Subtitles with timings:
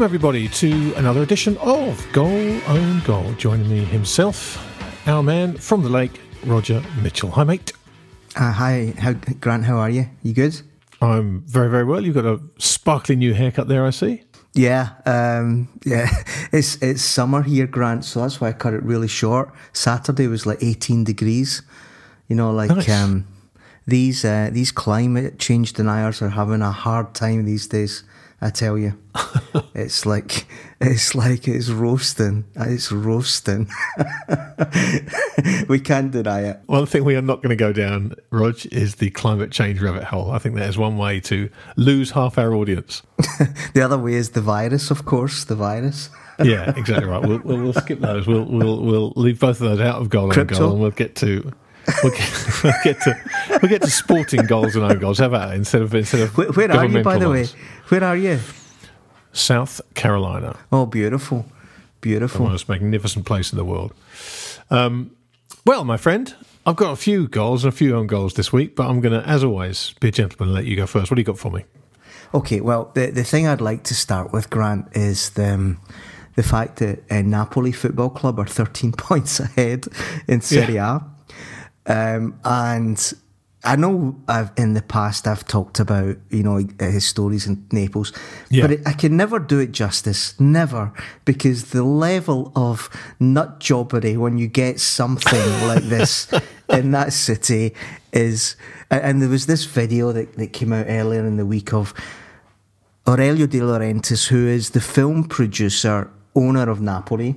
[0.00, 3.34] Welcome, everybody, to another edition of Goal Own Goal.
[3.34, 4.56] Joining me himself,
[5.06, 7.30] our man from the lake, Roger Mitchell.
[7.32, 7.74] Hi, mate.
[8.34, 9.66] Uh, hi, how, Grant.
[9.66, 10.08] How are you?
[10.22, 10.58] You good?
[11.02, 12.02] I'm very, very well.
[12.02, 14.22] You've got a sparkly new haircut there, I see.
[14.54, 16.08] Yeah, um, yeah.
[16.50, 19.52] It's it's summer here, Grant, so that's why I cut it really short.
[19.74, 21.60] Saturday was like 18 degrees.
[22.26, 22.88] You know, like nice.
[22.88, 23.26] um,
[23.86, 28.02] these uh, these climate change deniers are having a hard time these days.
[28.42, 28.96] I tell you,
[29.74, 30.46] it's like
[30.80, 32.46] it's like it's roasting.
[32.56, 33.68] It's roasting.
[35.68, 36.60] we can't deny it.
[36.64, 40.04] One thing we are not going to go down, Rog, is the climate change rabbit
[40.04, 40.30] hole.
[40.30, 43.02] I think that is one way to lose half our audience.
[43.74, 45.44] the other way is the virus, of course.
[45.44, 46.08] The virus.
[46.42, 47.20] yeah, exactly right.
[47.20, 48.26] We'll, we'll, we'll, skip those.
[48.26, 51.14] We'll we'll we'll leave both of those out of goal and goal, and we'll get
[51.16, 51.52] to
[52.02, 55.18] We'll get, we'll get, to we'll get to sporting goals and own goals.
[55.18, 55.56] How about that?
[55.56, 57.46] instead of instead of where, where are you by the way?
[57.88, 58.40] Where are you?
[59.32, 60.58] South Carolina.
[60.72, 61.46] Oh, beautiful,
[62.00, 63.94] beautiful, the most magnificent place in the world.
[64.70, 65.16] Um,
[65.64, 66.34] well, my friend,
[66.66, 69.20] I've got a few goals and a few own goals this week, but I'm going
[69.20, 71.10] to, as always, be a gentleman and let you go first.
[71.10, 71.64] What do you got for me?
[72.34, 75.54] Okay, well, the the thing I'd like to start with, Grant, is the.
[75.54, 75.80] Um,
[76.36, 79.86] the fact that uh, Napoli Football Club are 13 points ahead
[80.26, 81.04] in Serie A.
[81.90, 83.12] Um, and
[83.64, 88.12] I know I've in the past I've talked about you know his stories in Naples,
[88.48, 88.62] yeah.
[88.62, 90.92] but it, I can never do it justice, never,
[91.24, 92.88] because the level of
[93.18, 96.32] nut jobbery when you get something like this
[96.68, 97.74] in that city
[98.12, 98.56] is.
[98.92, 101.94] And there was this video that, that came out earlier in the week of
[103.06, 107.36] Aurelio De Laurentiis, who is the film producer, owner of Napoli,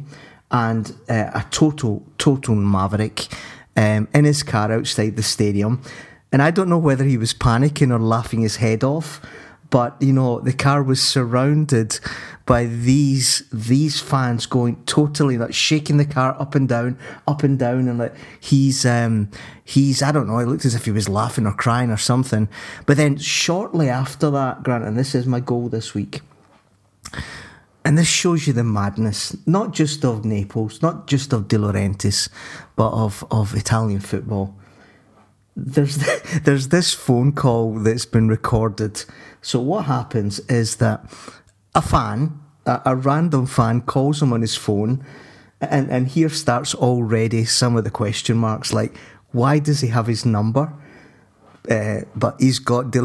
[0.50, 3.28] and uh, a total total maverick
[3.76, 5.82] um, in his car outside the stadium.
[6.32, 9.22] And I don't know whether he was panicking or laughing his head off,
[9.70, 12.00] but you know, the car was surrounded
[12.46, 16.98] by these these fans going totally like shaking the car up and down,
[17.28, 19.30] up and down, and like he's um
[19.64, 22.50] he's I don't know, it looked as if he was laughing or crying or something.
[22.86, 26.22] But then shortly after that, Grant, and this is my goal this week.
[27.86, 32.30] And this shows you the madness, not just of Naples, not just of De Laurentiis,
[32.76, 34.56] but of, of Italian football.
[35.56, 35.98] There's
[36.44, 39.04] there's this phone call that's been recorded.
[39.42, 41.06] So what happens is that
[41.76, 45.06] a fan, a, a random fan, calls him on his phone,
[45.60, 48.98] and and here starts already some of the question marks like
[49.32, 50.74] why does he have his number?
[51.70, 53.02] Uh, but he's got De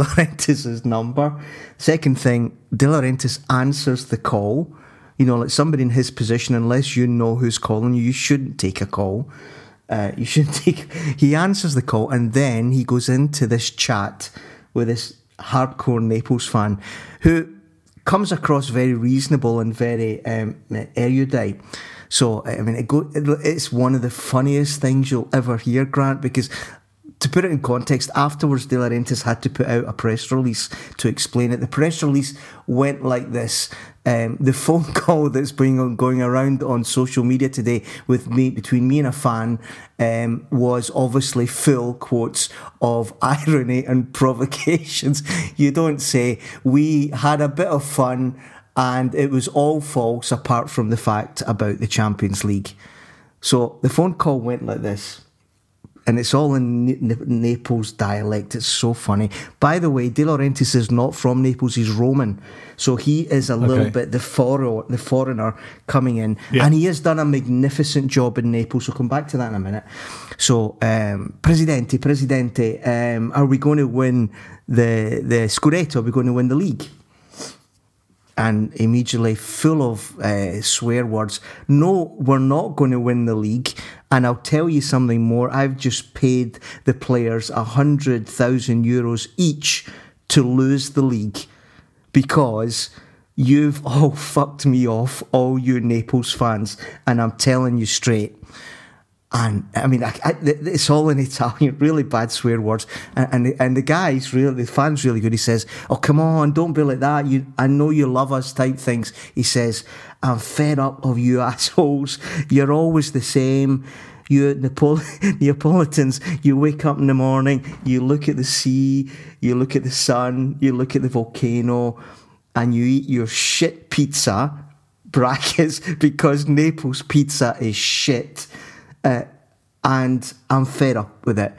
[0.84, 1.44] number.
[1.78, 4.72] Second thing, De Laurentiis answers the call.
[5.18, 8.58] You know, like somebody in his position, unless you know who's calling you, you shouldn't
[8.58, 9.28] take a call.
[9.88, 10.92] Uh, you shouldn't take.
[11.16, 14.30] He answers the call, and then he goes into this chat
[14.74, 16.80] with this hardcore Naples fan
[17.20, 17.48] who
[18.04, 20.56] comes across very reasonable and very um,
[20.96, 21.60] erudite.
[22.08, 26.20] So I mean, it go, it's one of the funniest things you'll ever hear, Grant,
[26.20, 26.48] because
[27.20, 30.70] to put it in context, afterwards De Laurentiis had to put out a press release
[30.98, 31.60] to explain it.
[31.60, 33.70] The press release went like this.
[34.06, 38.86] Um, the phone call that's being going around on social media today with me between
[38.86, 39.58] me and a fan
[39.98, 42.48] um, was obviously full quotes
[42.80, 45.22] of irony and provocations.
[45.56, 48.40] You don't say we had a bit of fun
[48.76, 52.74] and it was all false apart from the fact about the Champions League.
[53.40, 55.22] So the phone call went like this
[56.08, 56.86] and it's all in
[57.26, 58.54] Naples dialect.
[58.54, 59.28] It's so funny.
[59.60, 62.40] By the way, De Laurentiis is not from Naples; he's Roman,
[62.78, 63.66] so he is a okay.
[63.66, 65.54] little bit the foreigner, the foreigner
[65.86, 66.64] coming in, yeah.
[66.64, 68.86] and he has done a magnificent job in Naples.
[68.86, 69.84] So come back to that in a minute.
[70.38, 74.30] So, um, Presidente, Presidente, um, are we going to win
[74.66, 75.96] the the Scudetto?
[75.96, 76.88] Are we going to win the league?
[78.38, 81.40] And immediately full of uh, swear words.
[81.66, 83.70] No, we're not going to win the league.
[84.12, 85.50] And I'll tell you something more.
[85.50, 89.86] I've just paid the players a hundred thousand euros each
[90.28, 91.46] to lose the league
[92.12, 92.90] because
[93.34, 96.76] you've all fucked me off, all you Naples fans.
[97.08, 98.36] And I'm telling you straight,
[99.30, 102.86] and I mean, I, I, it's all in Italian, really bad swear words.
[103.14, 105.32] And and the, and the guy's really, the fan's really good.
[105.32, 107.26] He says, "Oh, come on, don't be like that.
[107.26, 109.12] You, I know you love us." Type things.
[109.34, 109.84] He says,
[110.22, 112.18] "I'm fed up of you assholes.
[112.48, 113.84] You're always the same."
[114.30, 115.00] You Nepal-
[115.40, 119.10] Neapolitans, you wake up in the morning, you look at the sea,
[119.40, 121.98] you look at the sun, you look at the volcano,
[122.54, 124.52] and you eat your shit pizza
[125.06, 128.46] brackets because Naples pizza is shit
[129.04, 129.22] uh,
[129.84, 131.54] and I'm fed up with it.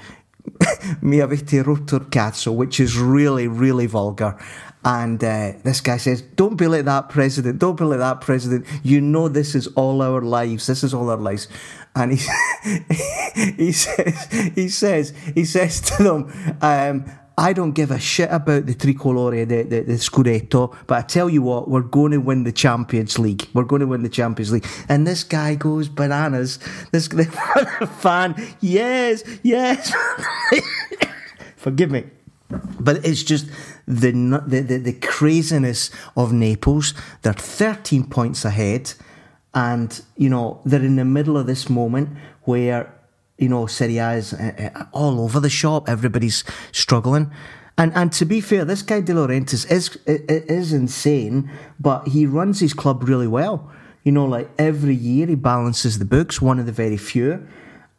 [1.01, 4.37] Mi avete rotto il cazzo, which is really, really vulgar.
[4.83, 7.59] And uh, this guy says, Don't be like that, president.
[7.59, 8.65] Don't be like that, president.
[8.81, 10.67] You know, this is all our lives.
[10.67, 11.47] This is all our lives.
[11.95, 12.25] And he,
[13.57, 17.05] he says, he says, he says to them, um,
[17.39, 21.29] I don't give a shit about the tricolore, the, the, the Scudetto, but I tell
[21.29, 23.47] you what, we're going to win the Champions League.
[23.53, 24.67] We're going to win the Champions League.
[24.89, 26.59] And this guy goes bananas.
[26.91, 27.07] This
[27.99, 29.93] fan, yes, yes.
[31.55, 32.07] Forgive me.
[32.77, 33.47] But it's just
[33.87, 34.11] the,
[34.45, 36.93] the, the, the craziness of Naples.
[37.21, 38.91] They're 13 points ahead.
[39.53, 42.09] And, you know, they're in the middle of this moment
[42.43, 42.93] where
[43.39, 45.89] you know, Serie A is uh, uh, all over the shop.
[45.89, 47.31] Everybody's struggling.
[47.77, 51.49] And and to be fair, this guy De Laurentiis is is insane,
[51.79, 53.71] but he runs his club really well.
[54.03, 57.47] You know, like every year he balances the books, one of the very few,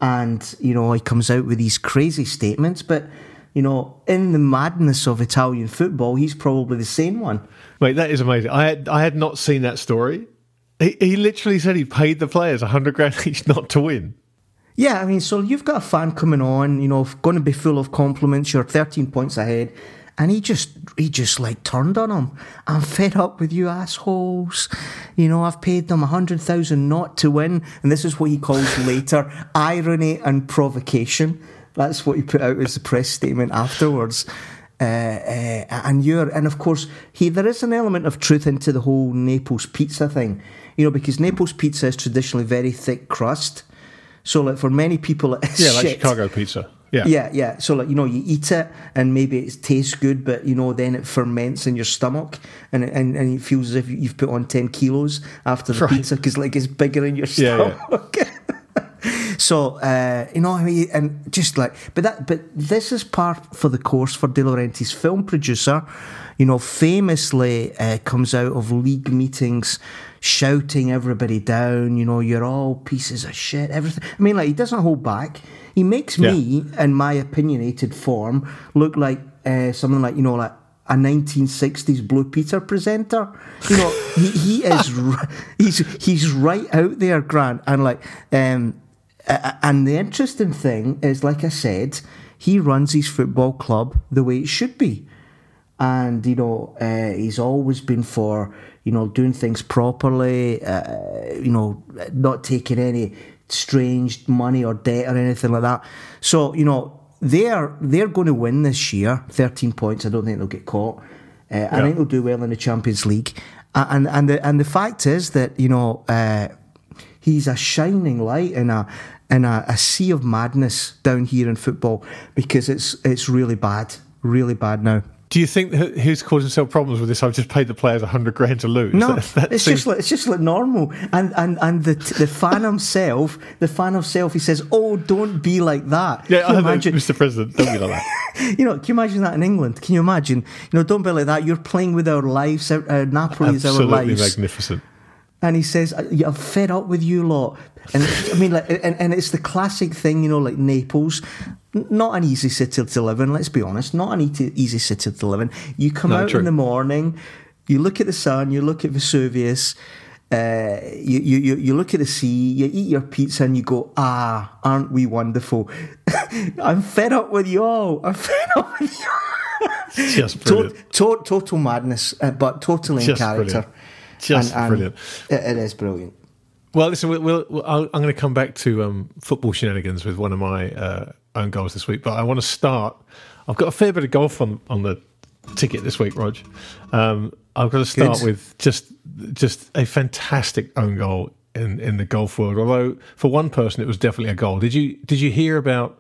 [0.01, 2.83] and you know he comes out with these crazy statements.
[2.83, 3.05] But
[3.55, 7.49] you know, in the madness of Italian football, he's probably the sane one.
[7.81, 8.51] Wait, that is amazing.
[8.51, 10.27] I had I had not seen that story.
[10.79, 14.15] He, he literally said he paid the players a hundred grand each not to win.
[14.77, 17.53] Yeah, I mean, so you've got a fan coming on, you know, going to be
[17.53, 18.53] full of compliments.
[18.53, 19.73] You're 13 points ahead,
[20.17, 22.31] and he just he just like turned on him.
[22.67, 24.69] I'm fed up with you assholes.
[25.17, 28.31] You know, I've paid them a hundred thousand not to win, and this is what
[28.31, 31.43] he calls later irony and provocation.
[31.75, 34.27] That's what he put out as the press statement afterwards.
[34.81, 38.73] Uh, uh, and you're, and of course, he there is an element of truth into
[38.73, 40.43] the whole Naples pizza thing,
[40.77, 43.63] you know, because Naples pizza is traditionally very thick crust
[44.25, 46.01] so like for many people, it's yeah, like shit.
[46.01, 46.71] Chicago pizza.
[46.93, 47.05] Yeah.
[47.07, 47.59] Yeah, yeah.
[47.59, 50.73] So like you know, you eat it and maybe it tastes good, but you know,
[50.73, 52.39] then it ferments in your stomach
[52.73, 55.95] and and, and it feels as if you've put on ten kilos after the right.
[55.95, 57.79] pizza because like it's bigger in your stomach.
[57.91, 58.25] Yeah, yeah.
[59.41, 63.57] so uh, you know, I mean, and just like, but that, but this is part
[63.57, 65.83] for the course for De Laurentiis, film producer.
[66.39, 69.79] You know, famously uh, comes out of league meetings
[70.21, 71.97] shouting everybody down.
[71.97, 73.71] You know, you're all pieces of shit.
[73.71, 74.05] Everything.
[74.19, 75.41] I mean, like he doesn't hold back.
[75.75, 76.33] He makes yeah.
[76.33, 80.53] me, in my opinionated form, look like uh, something like you know, like
[80.87, 83.29] a 1960s Blue Peter presenter.
[83.71, 84.93] You know, he, he is
[85.59, 88.03] he's he's right out there, Grant, and like
[88.33, 88.81] um,
[89.27, 92.01] and the interesting thing is, like I said,
[92.37, 95.07] he runs his football club the way it should be,
[95.79, 101.51] and you know, uh, he's always been for you know, doing things properly, uh, you
[101.51, 101.83] know,
[102.13, 103.15] not taking any
[103.49, 105.85] strange money or debt or anything like that.
[106.21, 110.07] So, you know, they're they're going to win this year, thirteen points.
[110.07, 110.99] I don't think they'll get caught.
[111.53, 111.69] Uh, yeah.
[111.73, 113.39] I think they'll do well in the Champions League.
[113.75, 116.49] And and the and the fact is that you know uh,
[117.21, 118.87] he's a shining light in a
[119.31, 123.95] in a, a sea of madness down here in football because it's it's really bad,
[124.23, 125.03] really bad now.
[125.29, 127.23] Do you think who's causing himself problems with this?
[127.23, 128.93] I've just paid the players a hundred grand to lose.
[128.93, 129.77] No, that, that it's seems...
[129.77, 130.93] just like, it's just like normal.
[131.13, 135.61] And and and the the fan himself, the fan himself, he says, "Oh, don't be
[135.61, 137.17] like that." Yeah, I imagine, Mr.
[137.17, 138.59] President, don't be like that.
[138.59, 139.81] you know, can you imagine that in England?
[139.81, 140.39] Can you imagine?
[140.39, 141.45] You know, don't be like that.
[141.45, 142.69] You're playing with our lives.
[142.73, 144.11] Uh, Napoli is our lives.
[144.11, 144.83] Absolutely magnificent.
[145.43, 147.59] And he says, "I'm fed up with you lot."
[147.95, 151.23] And I mean, like, and, and it's the classic thing, you know, like Naples
[151.73, 153.33] not an easy city to live in.
[153.33, 155.51] Let's be honest, not an easy city to live in.
[155.77, 156.41] You come no, out true.
[156.41, 157.19] in the morning,
[157.69, 159.77] you look at the sun, you look at Vesuvius,
[160.33, 163.93] uh, you, you you look at the sea, you eat your pizza, and you go,
[163.97, 165.69] ah, aren't we wonderful?
[166.63, 168.01] I'm fed up with you all.
[168.05, 170.09] I'm fed up with you.
[170.11, 170.77] Just brilliant.
[170.93, 173.63] To, to, total madness, uh, but totally in character.
[173.63, 173.75] Brilliant.
[174.21, 174.95] Just and, and brilliant.
[175.29, 176.15] It, it is brilliant.
[176.73, 180.33] Well, listen, we'll, we'll, I'm going to come back to um, football shenanigans with one
[180.33, 182.97] of my uh, own goals this week, but I want to start.
[183.49, 185.01] I've got a fair bit of golf on on the
[185.57, 186.37] ticket this week, Rog.
[186.93, 188.27] Um, I've got to start Good.
[188.27, 188.93] with just
[189.33, 192.59] just a fantastic own goal in in the golf world.
[192.59, 194.59] Although for one person, it was definitely a goal.
[194.61, 195.99] Did you did you hear about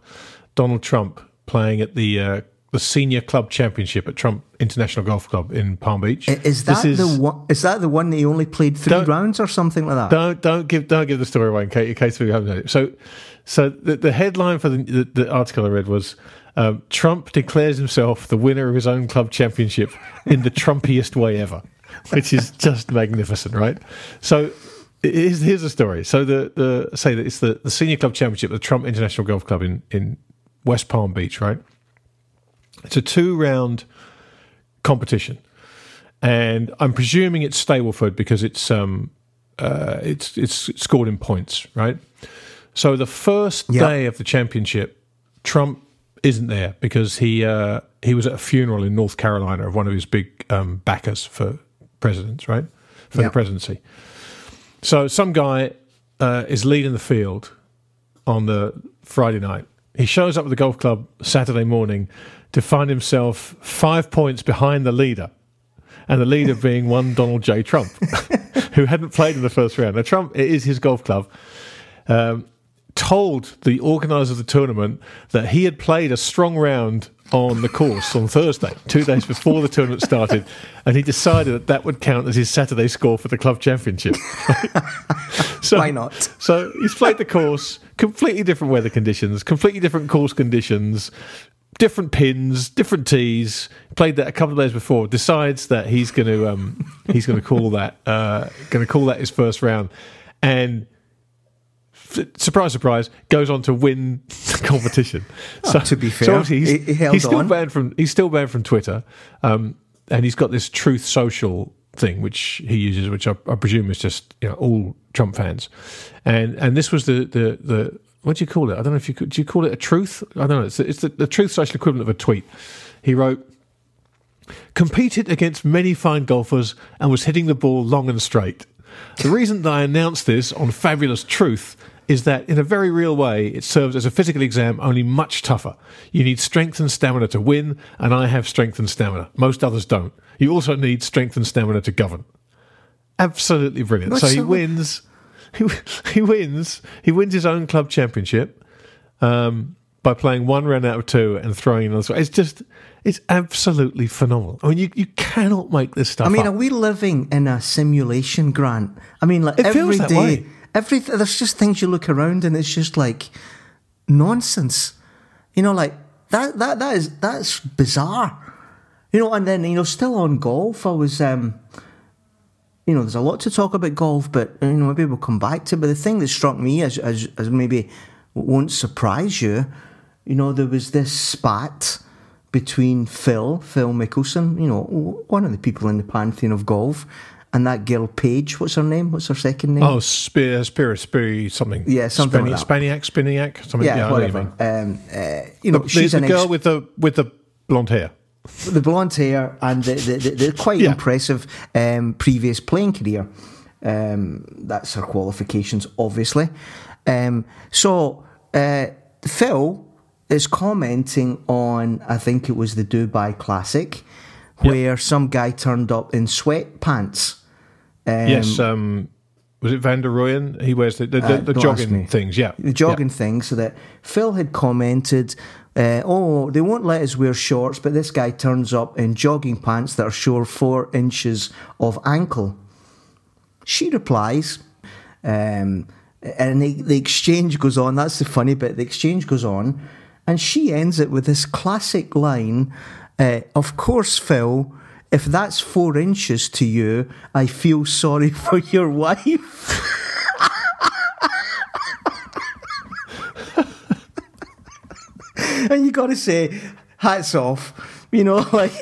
[0.54, 2.40] Donald Trump playing at the uh,
[2.72, 6.28] the senior club championship at Trump International Golf Club in Palm Beach.
[6.28, 7.46] Is that This the one?
[7.48, 10.10] Is that the one that he only played 3 rounds or something like that?
[10.10, 12.58] Don't don't give don't give the story away in case, in case we haven't heard
[12.58, 12.70] it.
[12.70, 12.92] So,
[13.44, 16.14] so the, the headline for the, the, the article I read was
[16.56, 19.90] um, Trump declares himself the winner of his own club championship
[20.26, 21.62] in the Trumpiest way ever,
[22.10, 23.78] which is just magnificent, right?
[24.20, 24.50] So.
[25.02, 26.04] Here's, here's the story.
[26.04, 29.46] So the, the say that it's the, the senior club championship, the Trump International Golf
[29.46, 30.18] Club in, in
[30.66, 31.56] West Palm Beach, right?
[32.84, 33.84] It's a two round
[34.82, 35.38] competition,
[36.22, 39.10] and I'm presuming it's Stableford because it's um
[39.58, 41.98] uh, it's it's scored in points, right?
[42.74, 43.80] So the first Yeah.
[43.88, 45.02] day of the championship,
[45.44, 45.82] Trump
[46.22, 49.86] isn't there because he uh, he was at a funeral in North Carolina of one
[49.86, 51.58] of his big um, backers for
[52.00, 52.64] presidents, right?
[53.10, 53.28] For Yeah.
[53.28, 53.80] the presidency.
[54.82, 55.72] So some guy
[56.20, 57.52] uh, is leading the field
[58.26, 58.72] on the
[59.04, 59.66] Friday night.
[59.94, 62.08] He shows up at the golf club Saturday morning
[62.52, 65.30] to find himself five points behind the leader,
[66.08, 67.62] and the leader being one Donald J.
[67.62, 67.90] Trump,
[68.74, 69.96] who hadn't played in the first round.
[69.96, 71.28] Now, Trump it is his golf club.
[72.08, 72.46] Um,
[72.96, 77.68] told the organisers of the tournament that he had played a strong round on the
[77.68, 80.44] course on Thursday, two days before the tournament started,
[80.84, 84.16] and he decided that that would count as his Saturday score for the club championship.
[85.62, 86.14] so, Why not?
[86.38, 91.10] So he's played the course, completely different weather conditions, completely different course conditions,
[91.80, 93.68] different pins, different tees.
[93.96, 95.08] Played that a couple of days before.
[95.08, 99.06] Decides that he's going to um, he's going to call that uh, going to call
[99.06, 99.88] that his first round,
[100.42, 100.86] and
[101.94, 105.24] f- surprise, surprise, goes on to win the competition.
[105.64, 107.48] So Oh, to be so fair, obviously he's, he- he's still on.
[107.48, 109.02] banned from he's still banned from Twitter,
[109.42, 109.76] um,
[110.08, 113.98] and he's got this Truth Social thing which he uses, which I, I presume is
[113.98, 115.68] just you know all Trump fans,
[116.24, 118.74] and and this was the the the what do you call it?
[118.78, 120.22] I don't know if you could, do you call it a truth?
[120.36, 120.62] I don't know.
[120.62, 122.44] It's, it's the, the Truth Social equivalent of a tweet.
[123.02, 123.46] He wrote
[124.74, 128.66] competed against many fine golfers and was hitting the ball long and straight.
[129.18, 131.76] The reason that I announced this on Fabulous Truth
[132.08, 135.42] is that, in a very real way, it serves as a physical exam, only much
[135.42, 135.76] tougher.
[136.10, 139.30] You need strength and stamina to win, and I have strength and stamina.
[139.36, 140.12] Most others don't.
[140.38, 142.24] You also need strength and stamina to govern.
[143.20, 144.12] Absolutely brilliant.
[144.12, 145.02] What's so he wins.
[145.56, 145.66] He,
[146.14, 146.82] he wins.
[147.02, 148.64] He wins his own club championship
[149.20, 152.16] um, by playing one round out of two and throwing another.
[152.16, 152.62] It's just,
[153.04, 154.60] it's absolutely phenomenal.
[154.62, 156.54] I mean, you, you cannot make this stuff I mean, up.
[156.54, 158.96] are we living in a simulation, Grant?
[159.20, 160.46] I mean, like It every day, way.
[160.74, 163.30] every there's just things you look around and it's just like
[164.08, 164.94] nonsense.
[165.54, 165.94] You know, like
[166.30, 168.36] that that that is that's bizarre.
[169.12, 171.54] You know, and then you know, still on golf, I was um
[172.90, 175.38] you know, there's a lot to talk about golf, but you know, maybe we'll come
[175.38, 175.76] back to.
[175.76, 175.80] it.
[175.80, 177.88] But the thing that struck me as as, as maybe
[178.34, 179.66] won't surprise you,
[180.24, 181.98] you know, there was this spat
[182.52, 184.82] between Phil, Phil Mickelson, you know,
[185.28, 187.06] one of the people in the pantheon of golf,
[187.52, 188.58] and that girl Paige.
[188.60, 189.12] What's her name?
[189.12, 189.84] What's her second name?
[189.84, 191.84] Oh, Spear, Spear, Spear, something.
[191.86, 192.66] Yeah, something like that.
[192.66, 193.86] Spaniac, Spiniac, something.
[193.86, 194.54] yeah, I know what you whatever.
[194.58, 194.92] mean.
[194.92, 197.30] Um, uh, you know, The, she's the girl ex- with the with the
[197.68, 198.10] blonde hair.
[198.70, 200.90] The blonde hair and the, the, the, the quite Yeah.
[200.92, 203.28] impressive um, previous playing career.
[203.82, 206.48] Um, that's her qualifications, obviously.
[207.06, 208.86] Um, so uh,
[209.22, 209.84] Phil
[210.28, 214.02] is commenting on, I think it was the Dubai Classic,
[214.58, 217.40] where some guy turned up in sweatpants.
[218.06, 218.58] Um, yes.
[218.58, 219.08] Um,
[219.62, 220.60] was it Van der Royen?
[220.62, 222.36] He wears the the, the, Uh, the jogging things.
[222.38, 225.34] Yeah, the jogging thing, so that Phil had commented,
[225.76, 229.56] uh, "Oh, they won't let us wear shorts, but this guy turns up in jogging
[229.56, 232.56] pants that are sure four inches of ankle."
[233.64, 234.58] She replies,
[235.22, 235.86] um,
[236.22, 237.94] and the, the exchange goes on.
[237.94, 238.76] That's the funny bit.
[238.76, 239.80] The exchange goes on,
[240.26, 242.72] and she ends it with this classic line:
[243.18, 244.72] uh, "Of course, Phil."
[245.12, 250.06] If that's four inches to you, I feel sorry for your wife.
[255.70, 256.60] and you got to say,
[256.98, 258.06] hats off.
[258.12, 258.72] You know, like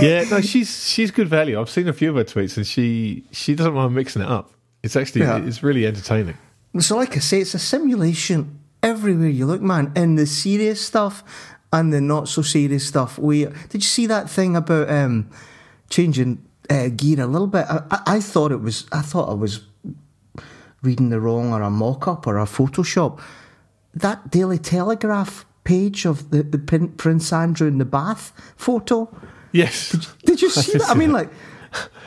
[0.00, 0.24] yeah.
[0.30, 1.60] No, she's she's good value.
[1.60, 4.52] I've seen a few of her tweets, and she she doesn't mind mixing it up.
[4.82, 5.38] It's actually Yeah.
[5.44, 6.36] it's really entertaining.
[6.78, 6.96] so.
[6.96, 9.90] Like I say, it's a simulation everywhere you look, man.
[9.96, 11.24] In the serious stuff
[11.72, 13.18] and the not so serious stuff.
[13.18, 15.28] We did you see that thing about um,
[15.90, 17.66] changing uh, gear a little bit?
[17.68, 18.86] I, I, I thought it was.
[18.92, 19.62] I thought I was
[20.82, 23.18] reading the wrong or a mock up or a Photoshop.
[23.94, 29.08] That Daily Telegraph page of the, the Prin- Prince Andrew in the bath photo.
[29.52, 29.90] Yes,
[30.24, 30.88] Did you see that?
[30.90, 31.28] I mean, like,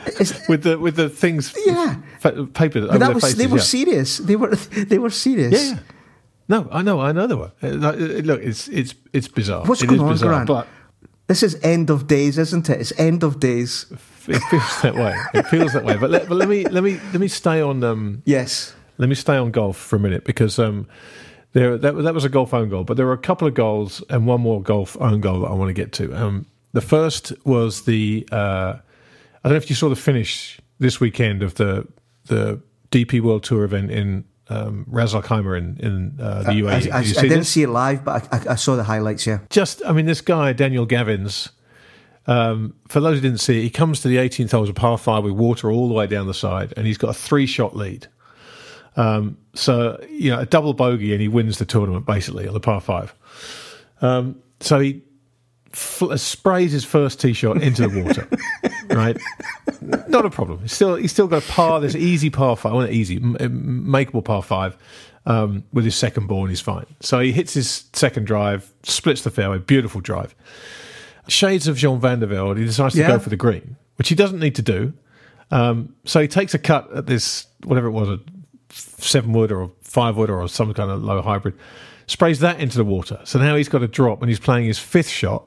[0.48, 1.54] with the with the things.
[1.66, 1.96] Yeah.
[2.18, 3.62] fa- paper but that was faces, they were yeah.
[3.62, 4.18] serious.
[4.18, 4.54] They were
[4.90, 5.52] they were serious.
[5.70, 5.78] Yeah.
[6.48, 7.52] No, I know, I know they were.
[7.62, 9.64] Look, it's it's it's bizarre.
[9.66, 10.46] What's It going is on, bizarre, Grant?
[10.48, 10.66] But
[11.28, 12.80] This is end of days, isn't it?
[12.80, 13.86] It's end of days.
[14.26, 15.14] It feels that way.
[15.34, 15.96] It feels that way.
[15.96, 17.84] But let, but let me let me let me stay on.
[17.84, 18.74] Um, Yes.
[18.98, 20.86] let me stay on golf for a minute because um,
[21.52, 24.02] there that that was a golf own goal, but there were a couple of goals
[24.08, 26.14] and one more golf own goal that I want to get to.
[26.14, 28.76] Um, the first was the uh,
[29.42, 31.86] I don't know if you saw the finish this weekend of the
[32.26, 36.70] the DP World Tour event in um, Ras Al Khaimah in in uh, the UAE.
[36.72, 37.48] I, Did I, you I didn't this?
[37.48, 39.26] see it live, but I, I, I saw the highlights.
[39.26, 39.40] Yeah.
[39.50, 41.50] just I mean this guy Daniel Gavins.
[42.26, 44.74] Um, for those who didn't see it, he comes to the 18th hole as a
[44.74, 47.46] par five with water all the way down the side, and he's got a three
[47.46, 48.06] shot lead.
[48.96, 52.60] Um, so you know a double bogey, and he wins the tournament basically on the
[52.60, 53.14] par five.
[54.02, 55.02] Um, so he
[55.72, 58.28] fl- sprays his first tee shot into the water,
[58.96, 59.16] right?
[60.08, 60.60] Not a problem.
[60.60, 61.80] He's still he's still got a par.
[61.80, 63.36] This easy par five, well, not easy, m-
[63.86, 64.76] makeable par five
[65.26, 66.86] um, with his second ball, and he's fine.
[67.00, 70.34] So he hits his second drive, splits the fairway, beautiful drive.
[71.28, 73.08] Shades of Jean Van der Velde, he decides to Yeah.
[73.08, 74.92] go for the green, which he doesn't need to do.
[75.52, 78.18] Um, so he takes a cut at this, whatever it was, a
[78.70, 81.54] seven wood or five wood or some kind of low hybrid,
[82.06, 83.20] sprays that into the water.
[83.24, 85.46] So now he's got a drop and he's playing his fifth shot.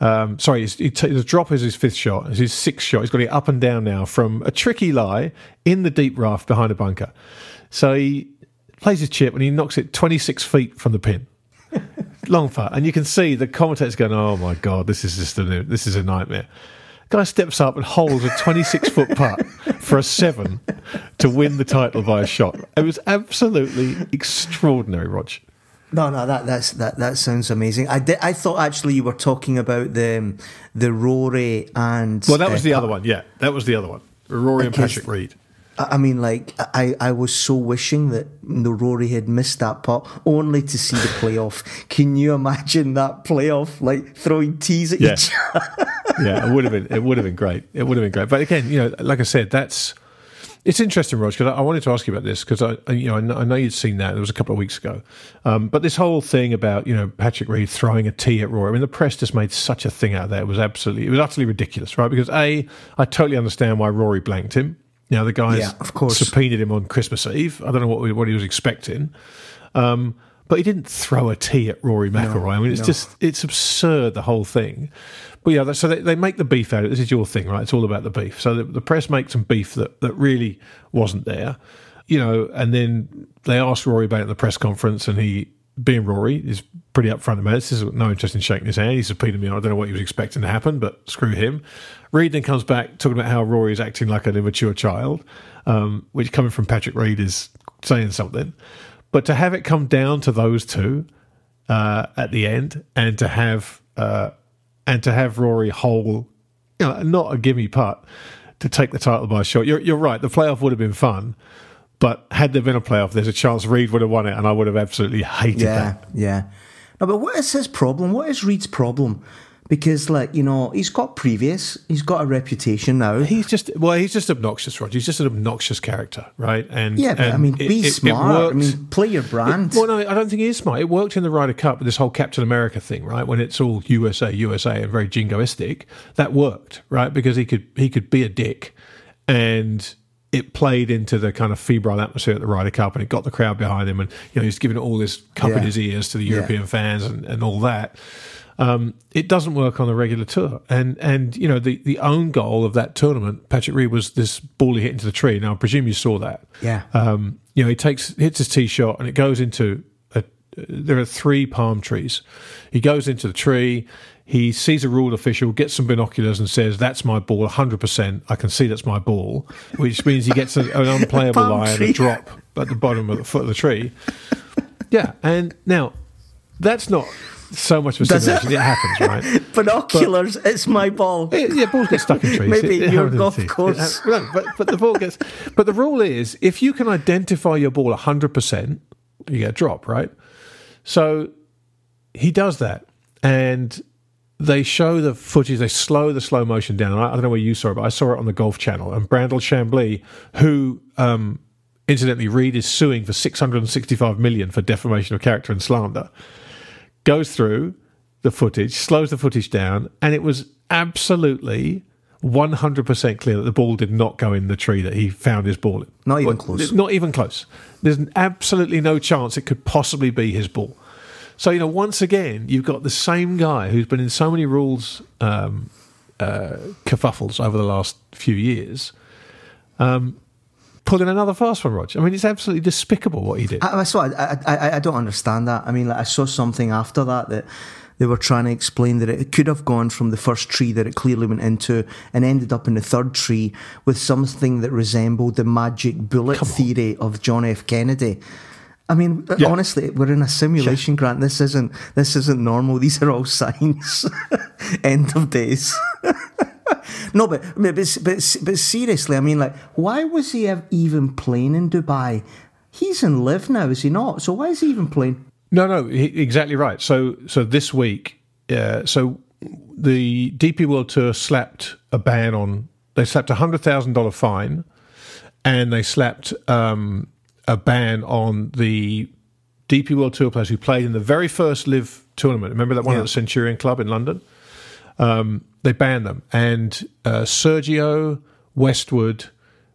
[0.00, 2.28] Um, sorry, the drop is his fifth shot.
[2.28, 3.00] It's his sixth shot.
[3.00, 5.32] He's got it up and down now from a tricky lie
[5.64, 7.12] in the deep raft behind a bunker.
[7.70, 8.28] So he
[8.80, 11.26] plays his chip and he knocks it 26 feet from the pin.
[12.28, 15.38] Long putt, and you can see the commentators going, "Oh my god, this is just
[15.38, 16.46] a this is a nightmare."
[17.08, 19.44] Guy steps up and holds a 26 foot putt
[19.80, 20.60] for a seven
[21.22, 22.60] to win the title by a shot.
[22.76, 25.30] It was absolutely extraordinary, Rog.
[25.94, 27.88] No, no, that that's that that sounds amazing.
[27.88, 30.34] I did, I thought actually you were talking about the
[30.74, 33.04] the Rory and Well, that was uh, the other one.
[33.04, 34.00] Yeah, that was the other one.
[34.28, 35.34] Rory and Patrick Reed.
[35.78, 39.82] I I mean, like I, I was so wishing that the Rory had missed that
[39.82, 41.62] putt only to see the playoff.
[41.88, 43.80] Can you imagine that playoff?
[43.82, 45.12] Like throwing tees at Yeah.
[45.12, 45.66] each other.
[46.24, 46.86] yeah, it would have been.
[46.90, 47.64] It would have been great.
[47.74, 48.28] It would have been great.
[48.30, 49.94] But again, you know, like I said, that's
[50.64, 52.92] it's interesting, Rog, because I, I wanted to ask you about this because I, I-
[52.92, 54.16] you know, I know, I know you'd seen that.
[54.16, 55.02] It was a couple of weeks ago.
[55.44, 58.68] Um, but this whole thing about you know Patrick Reed throwing a tee at Rory.
[58.68, 60.42] I mean, the press just made such a thing out of that.
[60.42, 62.08] It was absolutely, it was utterly ridiculous, right?
[62.08, 62.66] Because a,
[62.98, 64.76] I totally understand why Rory blanked him.
[65.10, 66.16] Now the guys Yeah, of course.
[66.18, 67.60] subpoenaed him on Christmas Eve.
[67.62, 69.12] I don't know what what he was expecting.
[69.74, 70.14] Um,
[70.48, 72.52] but he didn't throw a tee at Rory McIlroy.
[72.52, 72.86] I mean, it's no.
[72.86, 74.90] just it's absurd the whole thing.
[75.44, 76.88] But yeah, so they, they make the beef out of it.
[76.90, 77.62] This is your thing, right?
[77.62, 78.40] It's all about the beef.
[78.40, 80.60] So the, the press make some beef that that really
[80.92, 81.56] wasn't there,
[82.06, 82.48] you know.
[82.54, 85.48] And then they asked Rory about it at the press conference, and he,
[85.82, 87.56] being Rory, is pretty upfront about it.
[87.56, 88.92] This is no interest in shaking his hand.
[88.92, 89.48] He subpoenaed me.
[89.48, 91.62] I don't know what he was expecting to happen, but screw him.
[92.12, 95.24] Reed then comes back talking about how Rory is acting like an immature child,
[95.66, 97.48] um, which coming from Patrick Reed is
[97.82, 98.52] saying something.
[99.10, 101.06] But to have it come down to those two
[101.68, 104.30] uh, at the end, and to have uh,
[104.86, 106.28] and to have Rory hole,
[106.78, 108.04] you know, not a gimme putt
[108.60, 109.66] to take the title by a shot.
[109.66, 110.20] You're, you're right.
[110.20, 111.36] The playoff would have been fun,
[111.98, 114.46] but had there been a playoff, there's a chance Reed would have won it, and
[114.46, 115.64] I would have absolutely hated that.
[115.64, 116.08] Yeah, that.
[116.14, 116.42] yeah.
[117.00, 118.12] No, but what is his problem?
[118.12, 119.24] What is Reed's problem?
[119.72, 123.20] Because, like, you know, he's got previous, he's got a reputation now.
[123.20, 124.92] He's just well, he's just obnoxious, Roger.
[124.92, 126.66] He's just an obnoxious character, right?
[126.68, 128.22] And yeah, but I mean, it- be it- it smart.
[128.22, 128.56] I worked.
[128.56, 129.72] mean, play your brand.
[129.74, 130.80] Well, no, I don't think he is smart.
[130.80, 133.26] It worked in the Ryder Cup with this whole Captain America thing, right?
[133.26, 135.84] When it's all USA, USA, and very jingoistic,
[136.16, 137.10] that worked, right?
[137.10, 138.74] Because he could he could be a dick,
[139.26, 139.94] and
[140.32, 143.24] it played into the kind of febrile atmosphere at the Ryder Cup, and it got
[143.24, 146.10] the crowd behind him, and you know he's giving all this cup in his ears
[146.10, 146.34] to the Yeah.
[146.36, 147.96] European fans and, and all that.
[148.58, 152.30] Um, it doesn't work on a regular tour, and and you know the the own
[152.30, 155.38] goal of that tournament, Patrick Reed was this ball he hit into the tree.
[155.38, 156.44] Now I presume you saw that.
[156.60, 156.82] Yeah.
[156.92, 159.82] Um, you know, he takes hits his tee shot and it goes into
[160.14, 160.24] a.
[160.56, 162.22] There are three palm trees.
[162.70, 163.86] He goes into the tree.
[164.24, 168.22] He sees a rule official, gets some binoculars, and says, "That's my ball, hundred percent.
[168.28, 171.82] I can see that's my ball," which means he gets a, an unplayable lie and
[171.82, 173.92] a drop at the bottom of the foot of the tree.
[174.90, 175.94] Yeah, and now
[176.60, 177.06] that's not
[177.52, 178.44] so much a Does it?
[178.44, 178.58] It?
[178.60, 179.42] happens, right?
[179.54, 181.28] Binoculars, it's my ball.
[181.32, 182.50] Yeah, yeah, balls get stuck in trees.
[182.50, 183.38] Maybe It- it your golf.
[183.38, 183.98] It course.
[184.00, 185.18] hap- no, but, but the ball gets.
[185.56, 188.80] But the rule is, if you can identify your ball hundred percent,
[189.30, 190.10] you get a drop, right?
[190.84, 191.30] So
[192.14, 192.86] he does that,
[193.22, 193.80] and
[194.38, 195.58] they show the footage.
[195.58, 196.98] They slow the slow motion down.
[196.98, 198.58] I, I don't know where you saw it, but I saw it on the Golf
[198.58, 198.92] Channel.
[198.92, 200.02] And Brandel Chamblee,
[200.40, 201.38] who um,
[201.86, 205.62] incidentally Reed is suing for six hundred and sixty-five million for defamation of character and
[205.62, 206.10] slander
[207.04, 207.74] goes through
[208.22, 211.82] the footage, slows the footage down, and it was absolutely
[212.22, 215.56] 100% clear that the ball did not go in the tree that he found his
[215.56, 215.90] ball in.
[216.06, 216.72] Not even Well, close.
[216.72, 217.46] Not even close.
[217.82, 220.76] There's absolutely no chance it could possibly be his ball.
[221.36, 224.46] So you know, once again, you've got the same guy who's been in so many
[224.46, 225.70] rules um,
[226.20, 228.92] uh, kerfuffles over the last few years.
[229.80, 230.18] Um,
[230.84, 232.00] pulling another fast one, Roger.
[232.00, 233.62] I mean, it's absolutely despicable what he did.
[233.64, 234.02] I, I saw.
[234.02, 235.62] I, I, I don't understand that.
[235.66, 237.44] I mean, like, I saw something after that that
[237.98, 240.86] they were trying to explain that it could have gone from the first tree that
[240.86, 243.52] it clearly went into and ended up in the third tree
[243.84, 247.64] with something that resembled the magic bullet theory of John F.
[247.66, 248.18] Kennedy.
[248.88, 249.48] I mean, uh, Yeah.
[249.48, 251.20] honestly, we're in a simulation, Grant.
[251.20, 252.78] This isn't this isn't normal.
[252.80, 254.04] These are all signs.
[254.82, 255.72] End of days.
[257.14, 261.70] no, but but but but seriously, I mean, like, why was he even playing in
[261.70, 262.22] Dubai?
[262.70, 264.22] He's in LIV now, is he not?
[264.22, 265.24] So why is he even playing?
[265.50, 266.80] No, no, he- exactly right.
[266.80, 268.18] So, so this week,
[268.50, 269.18] uh, so
[269.76, 272.68] the DP World Tour slapped a ban on.
[272.94, 274.64] They slapped a hundred thousand dollar fine,
[275.44, 277.08] and they slapped um,
[277.46, 279.08] a ban on the
[279.68, 282.52] DP World Tour players who played in the very first LIV tournament.
[282.52, 283.00] Remember that one Yeah.
[283.00, 284.20] at the Centurion Club in London?
[284.98, 288.20] Um, they banned them, and uh, Sergio
[288.54, 289.26] Westwood,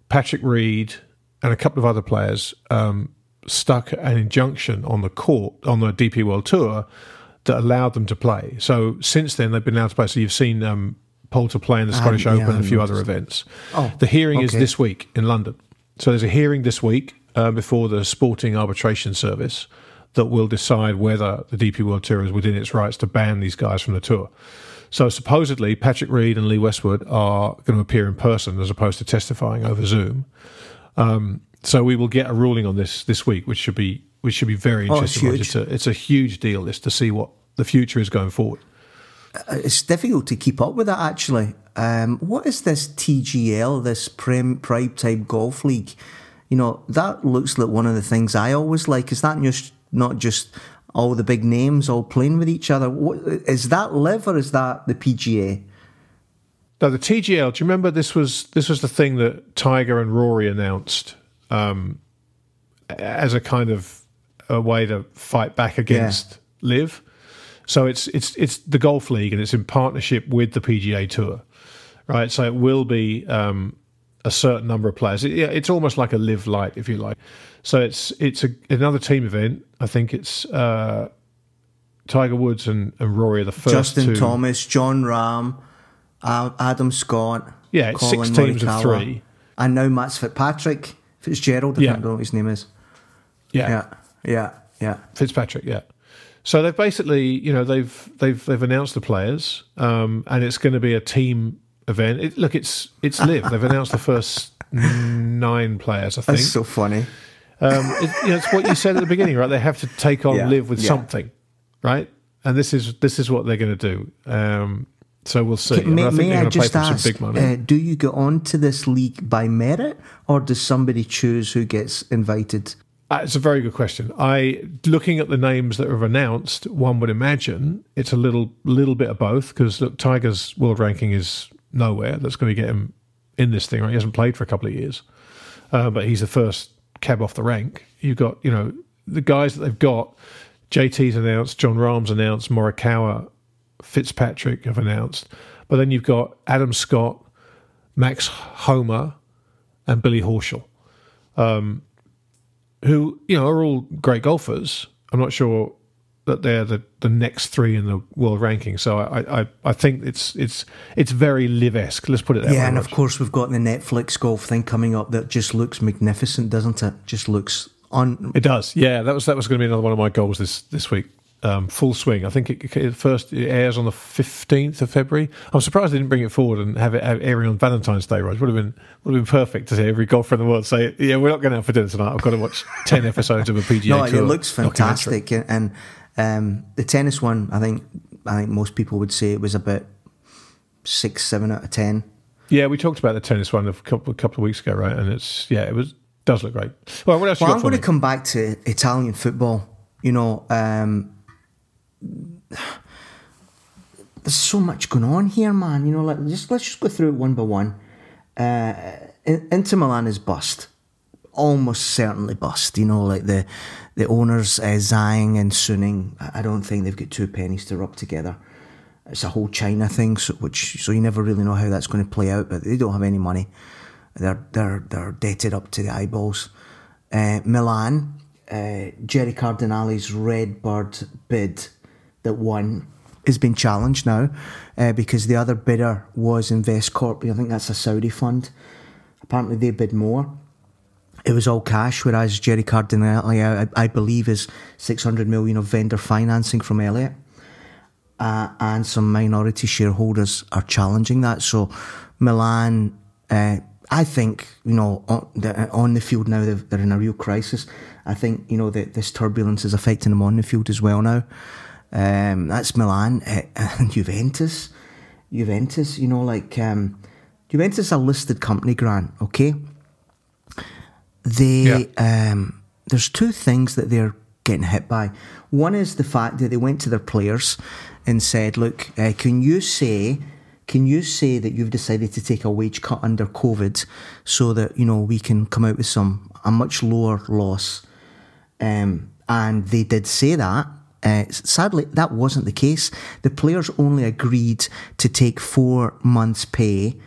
[0.10, 0.96] Patrick Reed,
[1.42, 3.14] and a couple of other players um,
[3.48, 6.86] stuck an injunction on the court on the DP World Tour
[7.46, 8.56] that allowed them to play.
[8.60, 10.08] So since then, they've been allowed to play.
[10.08, 10.98] So you've seen um,
[11.30, 13.46] Poulter play in the Scottish yeah, Open and a few other events.
[13.74, 15.56] Oh, the hearing is this week in London.
[16.00, 19.68] So there's a hearing this week uh, before the Sporting Arbitration Service
[20.14, 23.56] that will decide whether the DP World Tour is within its rights to ban these
[23.56, 24.30] guys from the tour.
[24.90, 28.98] So supposedly, Patrick Reed and Lee Westwood are going to appear in person as opposed
[29.00, 30.26] to testifying over Zoom.
[30.96, 34.36] Um, so we will get a ruling on this this week, which should be which
[34.36, 35.62] should be very Oh, it's interesting.
[35.62, 36.64] It's a, it's a huge deal.
[36.64, 38.62] This to see what the future is going forward.
[39.50, 41.54] It's difficult to keep up with that, actually.
[41.76, 45.92] Um, what is this TGL, this Prem Prime Type Golf League?
[46.50, 49.12] You know, that looks like one of the things I always like.
[49.12, 50.50] Is that just not just
[50.98, 52.90] all the big names all playing with each other?
[52.90, 55.64] What, is that live or is that the PGA?
[56.82, 57.54] No, the TGL.
[57.54, 61.16] Do you remember this was this was the thing that Tiger and Rory announced
[61.50, 62.00] um,
[62.90, 64.02] as a kind of
[64.50, 67.02] a way to fight back against LIV.
[67.68, 71.42] So it's it's it's the golf league and it's in partnership with the PGA Tour,
[72.08, 72.32] right?
[72.32, 73.76] So it will be um,
[74.28, 75.24] a certain number of players.
[75.24, 77.18] It, yeah, it's almost like a LIV Light, if you like.
[77.64, 79.66] So it's it's a, another team event.
[79.80, 81.10] I think it's uh,
[82.08, 84.16] Tiger Woods and, and Rory are the first Justin two.
[84.16, 85.58] Thomas, Jon Rahm,
[86.22, 87.52] uh, Adam Scott.
[87.72, 89.22] Yeah, it's six teams of three.
[89.58, 91.92] And now Matt Fitzpatrick, Fitzgerald, I Yeah.
[91.94, 92.68] can't know what his name is.
[93.52, 93.70] yeah.
[93.70, 93.86] Yeah,
[94.26, 94.98] yeah, yeah.
[95.16, 95.82] Fitzpatrick, yeah.
[96.44, 100.74] So they've basically, you know, they've they've they've announced the players, um, and it's going
[100.74, 102.22] to be a team event.
[102.22, 103.50] It, look, it's it's LIV.
[103.50, 106.38] They've announced the first nine players, I think.
[106.40, 107.06] That's so funny.
[107.60, 109.48] Um, it, you know, it's what you said at the beginning, right?
[109.48, 110.88] They have to take on Yeah, LIV with yeah.
[110.90, 111.32] something,
[111.82, 112.10] right?
[112.44, 114.12] And this is this is what they're going to do.
[114.32, 114.86] Um,
[115.26, 115.82] so we'll see.
[115.82, 117.40] I, May, I think may I going to play just ask, big money.
[117.42, 121.66] uh, do you get on to this league by merit or does somebody choose who
[121.66, 122.76] gets invited?
[123.10, 124.12] Uh, it's a very good question.
[124.20, 128.96] I looking at the names that have announced, one would imagine it's a little little
[128.96, 132.18] bit of both because look, Tiger's world ranking is nowhere.
[132.18, 132.94] That's going to get him
[133.38, 133.82] in this thing.
[133.82, 133.90] Right?
[133.90, 135.04] He hasn't played for a couple of years,
[135.72, 137.86] uh, but he's the first cab off the rank.
[138.00, 138.74] You've got you know
[139.06, 140.16] the guys that they've got.
[140.70, 143.30] JT's announced, Jon Rahm's announced, Morikawa,
[143.82, 145.30] Fitzpatrick have announced,
[145.70, 147.24] but then you've got Adam Scott,
[147.96, 149.16] Max Homa,
[149.86, 150.66] and Billy Horschel
[152.86, 154.88] who you know are all great golfers.
[155.12, 155.74] I'm not sure
[156.28, 158.78] that they're the, the next three in the world ranking.
[158.78, 162.08] So I, I, I think it's it's it's very LIV esque.
[162.10, 162.56] Let's put it that way.
[162.58, 165.82] yeah, and of course we've got the Netflix golf thing coming up that just looks
[165.82, 166.94] magnificent, doesn't it?
[167.06, 168.32] Just looks on.
[168.36, 168.76] it does.
[168.76, 170.92] Yeah, that was that was going to be another one of my goals this this
[170.92, 171.08] week.
[171.44, 172.26] Um, full swing.
[172.26, 175.30] I think it, it first it airs on the fifteenth of February.
[175.54, 178.22] I'm surprised they didn't bring it forward and have it have airing on Valentine's Day.
[178.22, 180.66] Rog would have been would have been perfect to see every golfer in the world
[180.66, 182.12] say, "Yeah, we're not going out for dinner tonight.
[182.12, 185.72] I've got to watch ten episodes of a PGA No, Tour it looks fantastic, and
[186.18, 187.84] um, the tennis one, I think,
[188.26, 189.86] I think most people would say it was about
[190.84, 192.04] six, seven out of ten.
[192.50, 194.96] Yeah, we talked about the tennis one a couple a couple of weeks ago, right?
[194.96, 195.94] And it's yeah, it was
[196.26, 196.72] does look great.
[197.06, 199.68] Well, what else Well, I'm going to come back to Italian football.
[200.04, 201.14] You know, um,
[204.24, 205.86] there's so much going on here, man.
[205.86, 207.76] You know, like just let's just go through it one by one.
[208.36, 208.74] Uh,
[209.26, 210.68] Inter Milan is bust,
[211.38, 212.78] almost certainly bust.
[212.78, 213.46] You know, like the
[213.96, 216.16] the owners uh, Zhang and Suning.
[216.34, 218.36] I don't think they've got two pennies to rub together.
[219.10, 222.04] It's a whole China thing, so, which so you never really know how that's going
[222.04, 222.50] to play out.
[222.50, 223.48] But they don't have any money.
[224.16, 226.50] They're they're they're debted up to the eyeballs.
[227.12, 228.20] Uh, Milan,
[228.52, 231.68] uh, Jerry Cardinale's Redbird bid
[232.24, 232.88] that won
[233.26, 234.30] has been challenged now
[234.78, 237.30] uh, because the other bidder was Investcorp.
[237.30, 238.50] I think that's a Saudi fund.
[239.22, 240.38] Apparently, they bid more.
[241.28, 245.98] It was all cash, whereas Jerry Cardinale, I, I believe, is 600 million of vendor
[245.98, 247.12] financing from Elliott.
[248.18, 251.42] Uh, and some minority shareholders are challenging that.
[251.42, 251.70] So,
[252.20, 252.98] Milan,
[253.30, 253.58] uh,
[253.92, 257.68] I think, you know, on the, on the field now, they're in a real crisis.
[258.06, 261.02] I think, you know, that this turbulence is affecting them on the field as well
[261.02, 261.26] now.
[261.92, 264.70] Um, that's Milan uh, and Juventus.
[265.34, 267.02] Juventus, you know, like um,
[267.50, 269.12] Juventus a listed company, Grant.
[269.22, 269.56] Okay,
[271.28, 272.32] they yeah.
[272.32, 275.12] um, there's two things that they're getting hit by.
[275.50, 277.58] One is the fact that they went to their players
[278.06, 280.20] and said, "Look, uh, can you say?"
[280.68, 283.86] Can you say that you've decided to take a wage cut under COVID
[284.26, 287.88] so that you know we can come out with some a much lower loss?
[288.60, 290.68] Um, and they did say that,
[291.04, 292.92] uh, sadly, that wasn't the case.
[293.22, 296.98] The players only agreed to take four months' pay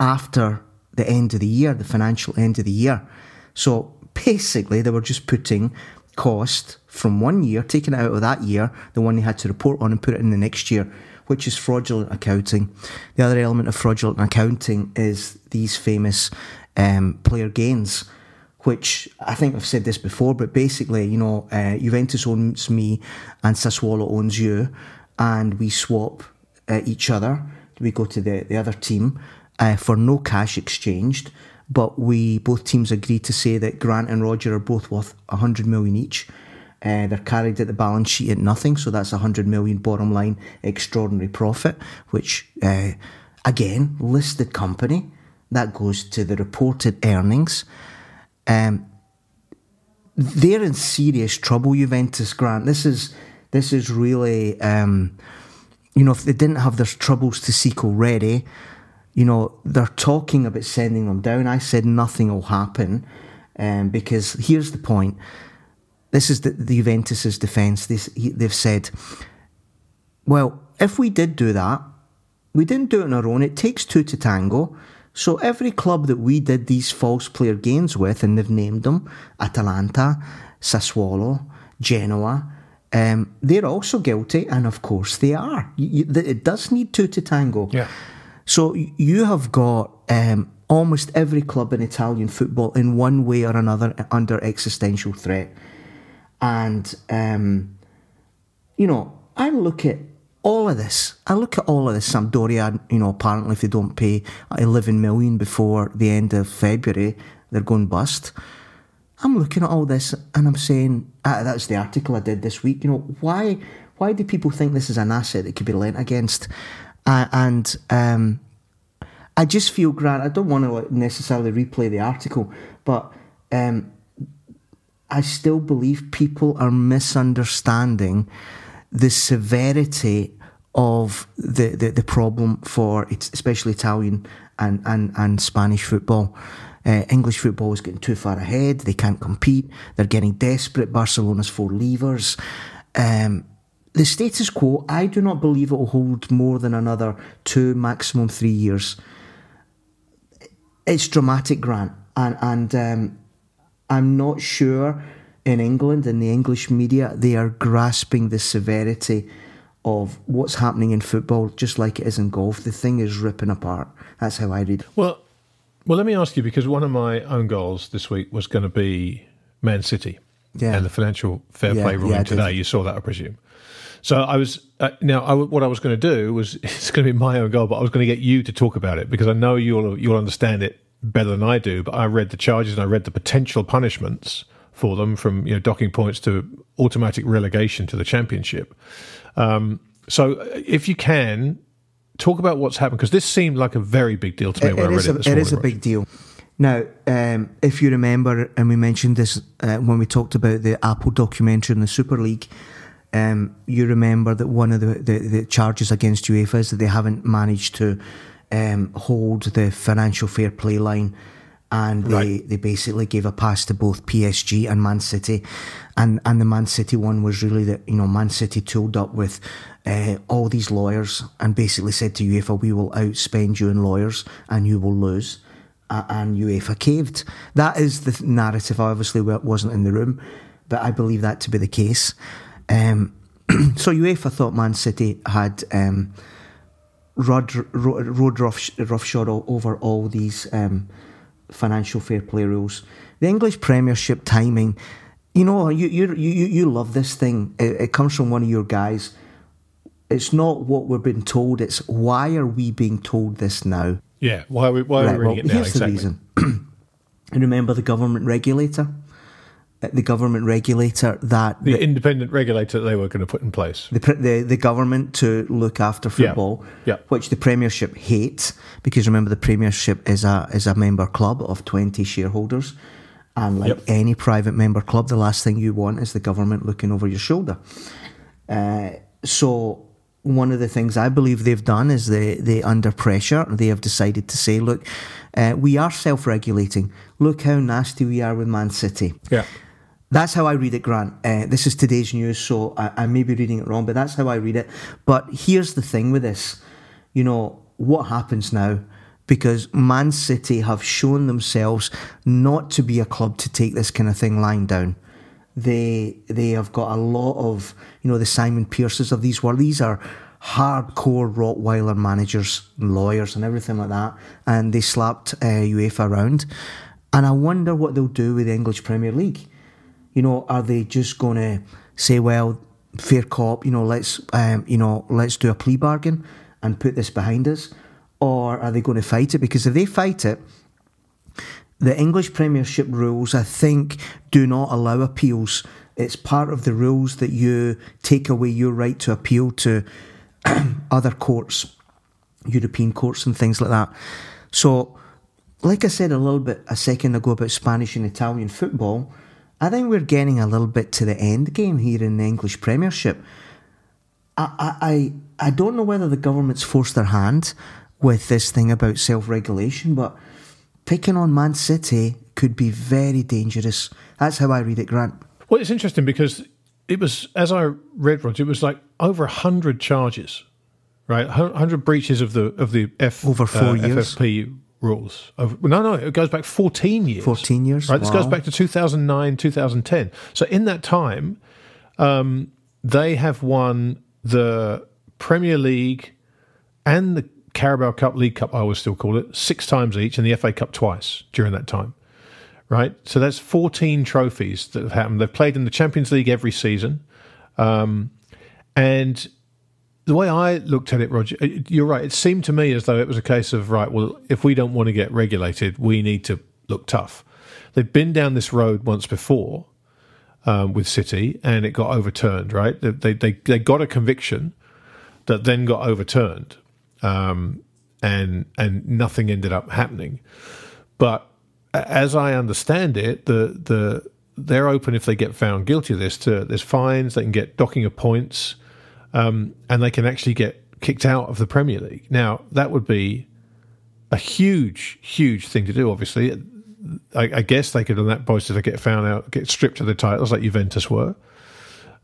[0.00, 0.62] after
[0.94, 3.06] the end of the year, the financial end of the year.
[3.54, 5.72] So basically, they were just putting
[6.16, 9.48] cost from one year, taking it out of that year, the one they had to
[9.48, 10.92] report on, and put it in the next year,
[11.26, 12.74] which is fraudulent accounting.
[13.16, 16.30] The other element of fraudulent accounting is these famous
[16.76, 18.04] um, player gains
[18.64, 23.00] which I think I've said this before, but basically, you know, uh, Juventus owns me
[23.42, 24.68] and Sassuolo owns you,
[25.18, 26.22] and we swap
[26.68, 27.42] uh, each other.
[27.80, 29.18] We go to the, the other team
[29.58, 31.30] uh, for no cash exchanged,
[31.72, 35.66] but we both teams agree to say that Grant and Roger are both worth 100
[35.66, 36.28] million each.
[36.84, 40.36] Uh, they're carried at the balance sheet at nothing, so that's 100 million bottom line
[40.62, 41.76] extraordinary profit,
[42.10, 42.90] which, uh,
[43.44, 45.08] again, listed company,
[45.50, 47.64] that goes to the reported earnings.
[48.46, 48.86] Um,
[50.16, 52.34] they're in serious trouble, Juventus.
[52.34, 53.14] Grant, this is
[53.52, 55.16] this is really, um,
[55.94, 58.44] you know, if they didn't have their troubles to seek already,
[59.14, 61.46] you know, they're talking about sending them down.
[61.46, 63.06] I said nothing will happen,
[63.58, 65.16] um, because here's the point.
[66.10, 67.86] This is the, the Juventus's defence.
[67.86, 68.90] They've said,
[70.26, 71.82] well, if we did do that,
[72.54, 73.42] we didn't do it on our own.
[73.42, 74.76] It takes two to tango.
[75.14, 79.10] So every club that we did these false player gains with, and they've named them
[79.40, 80.22] Atalanta,
[80.60, 81.44] Sassuolo,
[81.80, 82.50] Genoa,
[82.94, 85.72] um, they're also guilty, and of course they are.
[85.76, 87.68] You, you, it does need two to tango.
[87.72, 87.88] Yeah.
[88.44, 93.56] So you have got um, almost every club in Italian football in one way or
[93.56, 95.54] another under existential threat,
[96.40, 97.78] and um,
[98.76, 99.98] you know I look at
[100.42, 102.12] all of this, I look at all of this.
[102.12, 104.22] Sampdoria, you know, apparently if they don't pay
[104.58, 107.16] 11 million before the end of February,
[107.50, 108.32] they're going bust.
[109.22, 112.62] I'm looking at all this and I'm saying, ah, that's the article I did this
[112.62, 112.82] week.
[112.82, 113.58] You know, why
[113.98, 116.48] why do people think this is an asset that could be lent against?
[117.06, 118.40] Uh, and um,
[119.36, 122.52] I just feel, Grant, I don't want to necessarily replay the article,
[122.84, 123.12] but
[123.50, 123.92] um,
[125.10, 128.28] I still believe people are misunderstanding
[128.90, 130.34] the severity
[130.74, 134.26] of the, the, the problem for especially Italian
[134.58, 136.36] and, and, and Spanish football.
[136.84, 138.80] Uh, English football is getting too far ahead.
[138.80, 139.70] They can't compete.
[139.96, 140.92] They're getting desperate.
[140.92, 142.36] Barcelona's four levers.
[142.94, 143.44] Um,
[143.94, 148.28] the status quo, I do not believe it will hold more than another two, maximum
[148.28, 148.96] three years.
[150.86, 153.18] It's dramatic, Grant, and and um,
[153.90, 155.02] I'm not sure
[155.44, 159.28] in England, in the English media, they are grasping the severity
[159.84, 162.60] of what's happening in football, just like it is in golf.
[162.60, 163.88] The thing is ripping apart.
[164.20, 164.86] That's how I read it.
[164.94, 165.18] Well,
[165.86, 168.62] well, let me ask you because one of my own goals this week was going
[168.62, 169.26] to be
[169.60, 170.20] Man City
[170.54, 170.76] yeah.
[170.76, 172.52] and the financial fair play yeah, ruling yeah, today.
[172.52, 173.38] You saw that, I presume.
[174.02, 175.24] So I was uh, now.
[175.24, 177.66] I, what I was going to do was it's going to be my own goal,
[177.66, 179.98] but I was going to get you to talk about it because I know you'll
[179.98, 181.82] you'll understand it better than I do.
[181.82, 185.54] But I read the charges and I read the potential punishments for them from you
[185.54, 188.74] know docking points to automatic relegation to the championship.
[189.36, 190.32] Um, so
[190.66, 191.58] if you can
[192.18, 194.76] talk about what's happened because this seemed like a very big deal to me it,
[194.76, 195.12] when it I read a, it.
[195.14, 196.06] This it morning, is a big deal.
[196.58, 200.84] Now, um, if you remember, and we mentioned this uh, when we talked about the
[200.84, 202.46] Apple documentary in the Super League,
[203.12, 206.86] um, you remember that one of the, the, the, charges against UEFA is that they
[206.86, 208.00] haven't managed to
[208.50, 211.14] um, hold the financial fair play line
[211.72, 212.48] and they, right.
[212.48, 215.42] they basically gave a pass to both PSG and Man City,
[215.96, 219.14] and and the Man City one was really that you know Man City tooled up
[219.14, 219.40] with
[219.86, 224.24] uh, all these lawyers and basically said to UEFA, we will outspend you in lawyers
[224.50, 225.38] and you will lose,
[225.88, 227.24] uh, and UEFA caved.
[227.54, 228.78] That is the narrative.
[228.78, 230.20] I obviously wasn't in the room,
[230.68, 232.12] but I believe that to be the case.
[232.72, 233.14] Um,
[233.76, 236.14] so UEFA thought Man City had um,
[237.16, 240.88] rode, rode rough, roughshod over all these um,
[241.50, 242.82] financial fair play rules.
[243.20, 244.76] The English Premiership timing,
[245.34, 247.54] you know, you you you, you love this thing.
[247.58, 249.14] It, it comes from one of your guys.
[250.10, 251.60] It's not what we're being told.
[251.60, 253.98] It's why are we being told this now?
[254.20, 255.54] Yeah, why are we, why right, are we reading well, it now?
[255.54, 255.96] Here's exactly.
[255.96, 256.20] the reason.
[257.32, 258.88] and remember the government regulator?
[259.92, 263.88] The government regulator that the, the, independent regulator they were going to put in place.
[263.90, 266.94] The, the, the government to look after football, yeah.
[266.94, 267.00] Yeah.
[267.08, 271.64] which the Premiership hates because remember the Premiership is a is a member club of
[271.64, 272.74] twenty shareholders,
[273.36, 273.82] and like yep.
[273.88, 277.18] any private member club, the last thing you want is the government looking over your
[277.18, 277.58] shoulder.
[278.48, 278.90] Uh,
[279.24, 279.86] so
[280.22, 283.80] one of the things I believe they've done is they, they under pressure, they have
[283.80, 284.86] decided to say, look,
[285.36, 286.92] uh, we are self regulating.
[287.18, 289.14] Look how nasty we are with Man City.
[289.30, 289.44] Yeah.
[290.12, 291.14] That's how I read it, Grant.
[291.24, 294.14] Uh, this is today's news, so I, I may be reading it wrong, but that's
[294.14, 294.68] how I read it.
[295.06, 296.60] But here's the thing with this
[297.14, 298.80] you know, what happens now?
[299.26, 301.90] Because Man City have shown themselves
[302.26, 304.96] not to be a club to take this kind of thing lying down.
[305.56, 309.60] They they have got a lot of you know the Simon Pearces of these world.
[309.60, 309.98] These are
[310.42, 314.14] hardcore Rottweiler managers, lawyers, and everything like that.
[314.46, 316.44] And they slapped uh, UEFA around.
[317.14, 319.48] And I wonder what they'll do with the English Premier League.
[320.12, 321.62] You know, are they just going to
[321.96, 322.60] say, well,
[322.98, 326.24] fair cop, you know, let's um, you know, let's do a plea bargain
[326.62, 327.72] and put this behind us,
[328.20, 329.38] or are they going to fight it?
[329.38, 330.38] Because if they fight it,
[331.78, 333.96] the English Premiership rules, I think,
[334.30, 335.64] do not allow appeals.
[335.96, 339.84] It's part of the rules that you take away your right to appeal to
[340.90, 341.74] other courts,
[342.46, 343.92] European courts, and things like that.
[344.52, 344.96] So,
[345.62, 349.12] like I said a little bit a second ago about Spanish and Italian football,
[349.62, 352.60] I think we're getting a little bit to the end game here in the English
[352.60, 353.16] Premiership.
[354.36, 357.54] I, I, I don't know whether the government's forced their hand
[358.00, 360.16] with this thing about self regulation, but
[360.84, 363.88] picking on Man City could be very dangerous.
[364.18, 365.14] That's how I read it, Grant.
[365.48, 366.44] Well, it's interesting because
[366.88, 370.42] it was, as I read, Roger, it was like over hundred charges,
[371.06, 371.28] right?
[371.28, 374.16] Hundred breaches of the of the F over four uh, years.
[374.16, 375.32] FFP rules.
[375.38, 377.24] no, no, it goes back fourteen years.
[377.24, 377.88] Fourteen years.
[377.88, 377.96] Right.
[377.96, 378.00] Wow.
[378.00, 380.10] This goes back to two thousand nine, two thousand ten.
[380.34, 381.40] So in that time,
[381.98, 382.52] um,
[382.84, 384.86] they have won the
[385.18, 386.14] Premier League
[386.84, 390.26] and the Carabao Cup, League Cup, I always still call it, six times each, and
[390.26, 391.94] the FA Cup twice during that time.
[392.68, 392.94] Right?
[393.06, 395.20] So that's 14 trophies that have happened.
[395.20, 397.04] They've played in the Champions League every season.
[397.58, 398.10] Um,
[398.74, 399.28] and
[400.04, 402.04] the way I looked at it, Roger, uh, you're right.
[402.04, 404.54] It seemed to me as though it was a case of, right, well, if we
[404.54, 407.24] don't want to get regulated, we need to look tough.
[407.74, 409.66] They've been down this road once before
[410.44, 412.80] um, with City and it got overturned, right?
[412.80, 414.52] They, they, they got a conviction
[415.26, 416.56] that then got overturned
[417.02, 417.62] um,
[418.02, 420.20] and and nothing ended up happening.
[420.98, 421.26] But
[421.74, 426.16] as I understand it, the the they're open if they get found guilty of this.
[426.18, 428.56] To there's fines, they can get docking of points,
[429.12, 432.06] um, and they can actually get kicked out of the Premier League.
[432.10, 433.28] Now that would be
[434.10, 435.90] a huge, huge thing to do.
[435.90, 436.42] Obviously,
[437.14, 439.86] I, I guess they could on that basis they get found out, get stripped of
[439.86, 441.14] the titles like Juventus were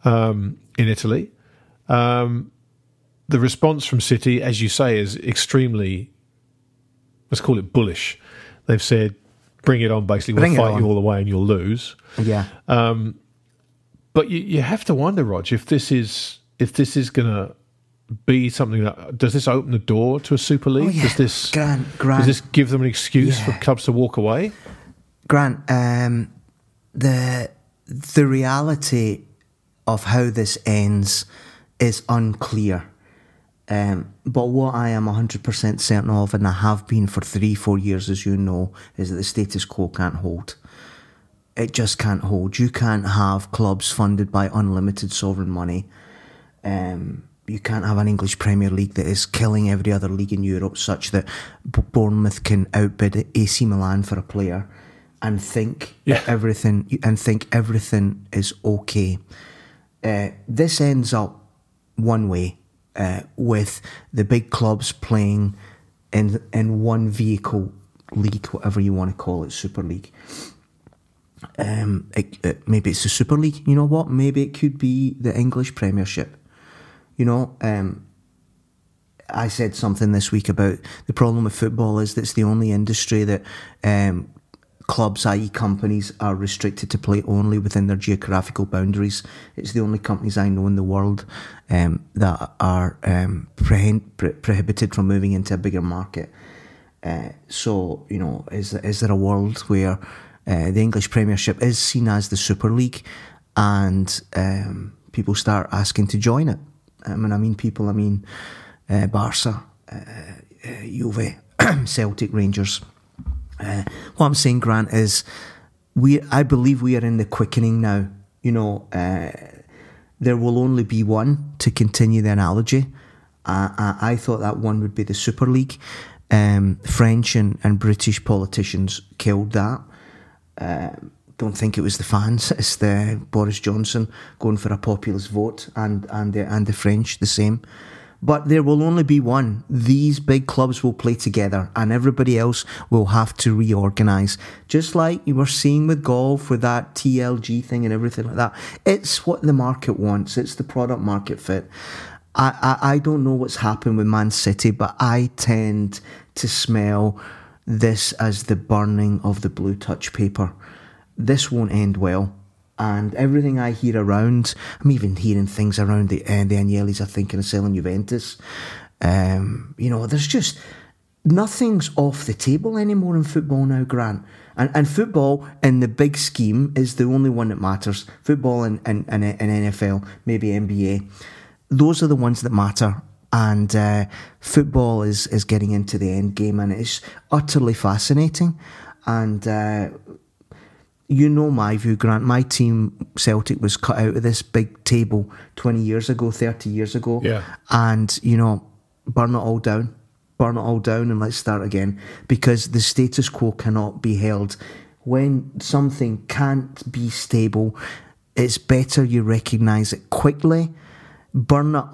[0.04, 1.30] um, in Italy.
[1.88, 2.52] Um,
[3.28, 6.10] the response from City, as you say, is extremely,
[7.30, 8.18] let's call it bullish.
[8.66, 9.14] They've said,
[9.62, 10.40] bring it on, basically.
[10.40, 11.96] We'll fight you all the way and you'll lose.
[12.18, 12.46] Yeah.
[12.68, 13.18] Um,
[14.14, 17.54] but you, you have to wonder, Rog, if this is if this is going to
[18.26, 20.86] be something that does this open the door to a Super League?
[20.86, 21.02] Oh, yeah.
[21.02, 23.46] Does this Grant, Grant, does this give them an excuse yeah.
[23.46, 24.52] for clubs to walk away?
[25.28, 26.32] Grant, um,
[26.94, 27.50] the
[27.86, 29.22] the reality
[29.86, 31.26] of how this ends
[31.78, 32.90] is unclear.
[33.70, 37.78] Um, but what I am 100% certain of, and I have been for three, four
[37.78, 40.56] years, as you know, is that the status quo can't hold.
[41.56, 42.58] It just can't hold.
[42.58, 45.86] You can't have clubs funded by unlimited sovereign money.
[46.68, 50.42] Um, you can't have an English Premier League that is killing every other league in
[50.42, 51.26] Europe, such that
[51.64, 54.68] Bournemouth can outbid AC Milan for a player
[55.22, 56.22] and think yeah.
[56.26, 59.18] everything and think everything is okay.
[60.04, 61.44] Uh, this ends up
[61.96, 62.58] one way
[62.96, 63.80] uh, with
[64.12, 65.56] the big clubs playing
[66.12, 67.72] in in one vehicle
[68.12, 70.12] league, whatever you want to call it, Super League.
[71.58, 73.66] Um, it, it, maybe it's the Super League.
[73.66, 74.10] You know what?
[74.10, 76.37] Maybe it could be the English Premiership.
[77.18, 78.06] You know, um,
[79.28, 82.72] I said something this week about the problem with football is that it's the only
[82.72, 83.42] industry that
[83.84, 84.32] um,
[84.86, 89.22] clubs, i.e., companies, are restricted to play only within their geographical boundaries.
[89.56, 91.26] It's the only companies I know in the world
[91.68, 96.32] um, that are um, prohibited from moving into a bigger market.
[97.02, 99.98] Uh, so, you know, is is there a world where
[100.46, 103.04] uh, the English Premiership is seen as the Super League,
[103.56, 106.58] and um, people start asking to join it?
[107.06, 107.88] I mean, I mean people.
[107.88, 108.24] I mean
[108.88, 111.36] uh, Barca, uh, uh, Juve,
[111.84, 112.80] Celtic, Rangers.
[113.60, 113.84] Uh,
[114.16, 115.24] what I'm saying, Grant, is
[115.94, 116.20] we.
[116.30, 118.08] I believe we are in the quickening now.
[118.42, 119.30] You know, uh,
[120.20, 122.86] there will only be one to continue the analogy.
[123.44, 125.78] Uh, I, I, thought that one would be the Super League.
[126.30, 129.80] Um, French and, and British politicians killed that.
[130.58, 130.90] Uh,
[131.38, 132.50] don't think it was the fans.
[132.52, 137.18] It's the Boris Johnson going for a populist vote, and and the, and the French
[137.18, 137.62] the same
[138.22, 139.64] but there will only be one.
[139.70, 144.36] These big clubs will play together and everybody else will have to reorganize.
[144.66, 148.54] Just like you were seeing with golf with that TLG thing and everything like that.
[148.84, 151.68] It's what the market wants, it's the product market fit.
[152.34, 156.00] I, I, I don't know what's happened with Man City, but I tend
[156.36, 157.20] to smell
[157.66, 160.52] this as the burning of the blue touch paper.
[161.18, 162.32] This won't end well
[162.78, 167.06] and everything I hear around, I'm even hearing things around the uh, the Agnellis are
[167.06, 168.38] thinking of selling Juventus.
[169.00, 170.58] Um, you know, there's just
[171.24, 174.24] nothing's off the table anymore in football now, Grant.
[174.56, 178.06] And, and football in the big scheme is the only one that matters.
[178.22, 181.08] Football and, and, and, NFL, maybe NBA.
[181.68, 183.02] Those are the ones that matter.
[183.32, 184.06] And uh,
[184.40, 187.00] football is, is getting into the end game and it's
[187.30, 188.58] utterly fascinating.
[189.06, 189.90] And uh,
[191.08, 192.22] you know my view, Grant.
[192.22, 196.94] My team, Celtic, was cut out of this big table 20 years ago, 30 years
[196.94, 197.20] ago.
[197.24, 197.42] Yeah.
[197.70, 198.66] And, you know,
[199.06, 199.94] burn it all down.
[200.36, 201.98] Burn it all down and let's start again.
[202.28, 204.56] Because the status quo cannot be held.
[205.04, 207.74] When something can't be stable,
[208.36, 210.70] it's better you recognise it quickly,
[211.32, 211.84] burn it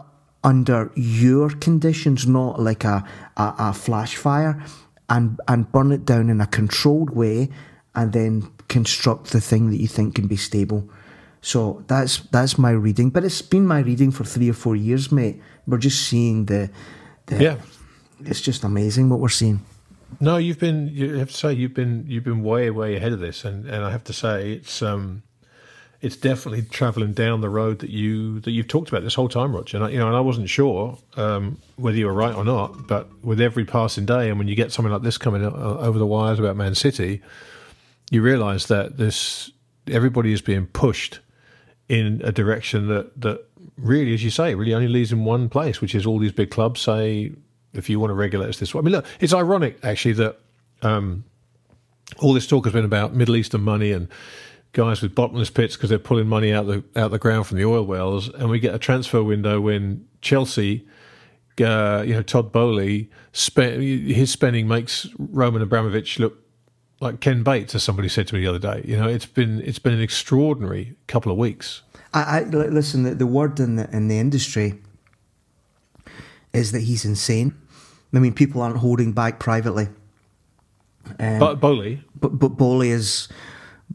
[0.43, 3.05] under your conditions, not like a,
[3.37, 4.63] a, a flash fire,
[5.09, 7.49] and, and burn it down in a controlled way
[7.95, 10.89] and then construct the thing that you think can be stable.
[11.41, 15.13] So that's that's my reading, but it's been my reading for three or four years,
[15.13, 15.41] mate.
[15.67, 16.71] We're just seeing the,
[17.27, 17.57] the yeah.
[18.25, 19.61] It's just amazing what we're seeing.
[20.21, 20.89] No, you've been.
[20.89, 23.85] You have to say you've been you've been way way ahead of this, and, and
[23.85, 25.23] I have to say it's um,
[26.01, 29.55] it's definitely travelling down the road that you that you've talked about this whole time,
[29.55, 29.77] Roger.
[29.77, 32.87] And I, you know, and I wasn't sure um, whether you were right or not,
[32.87, 36.07] but with every passing day, and when you get something like this coming over the
[36.07, 37.23] wires about Man City,
[38.11, 39.51] you realise that this
[39.91, 41.21] everybody is being pushed
[41.89, 43.47] in a direction that that
[43.77, 46.51] really, as you say, really only leads in one place, which is all these big
[46.51, 47.33] clubs say,
[47.73, 48.79] if you want to regulate us this way.
[48.81, 50.39] I mean, look, it's ironic actually that
[50.83, 51.25] um,
[52.19, 54.09] all this talk has been about Middle Eastern money and
[54.73, 57.65] guys with bottomless pits because they're pulling money out the out the ground from the
[57.65, 60.87] oil wells, and we get a transfer window when Chelsea.
[61.61, 66.44] Uh, you know, Todd Boehly, his spending makes Roman Abramovich look
[67.01, 68.83] like Ken Bates, as somebody said to me the other day.
[68.85, 71.83] You know, it's been it's been an extraordinary couple of weeks.
[72.13, 73.03] I, I listen.
[73.03, 74.81] The, the word in the in the industry
[76.53, 77.55] is that he's insane.
[78.15, 79.89] I mean, people aren't holding back privately.
[81.19, 83.29] Um, but Boehly, but but Boehly is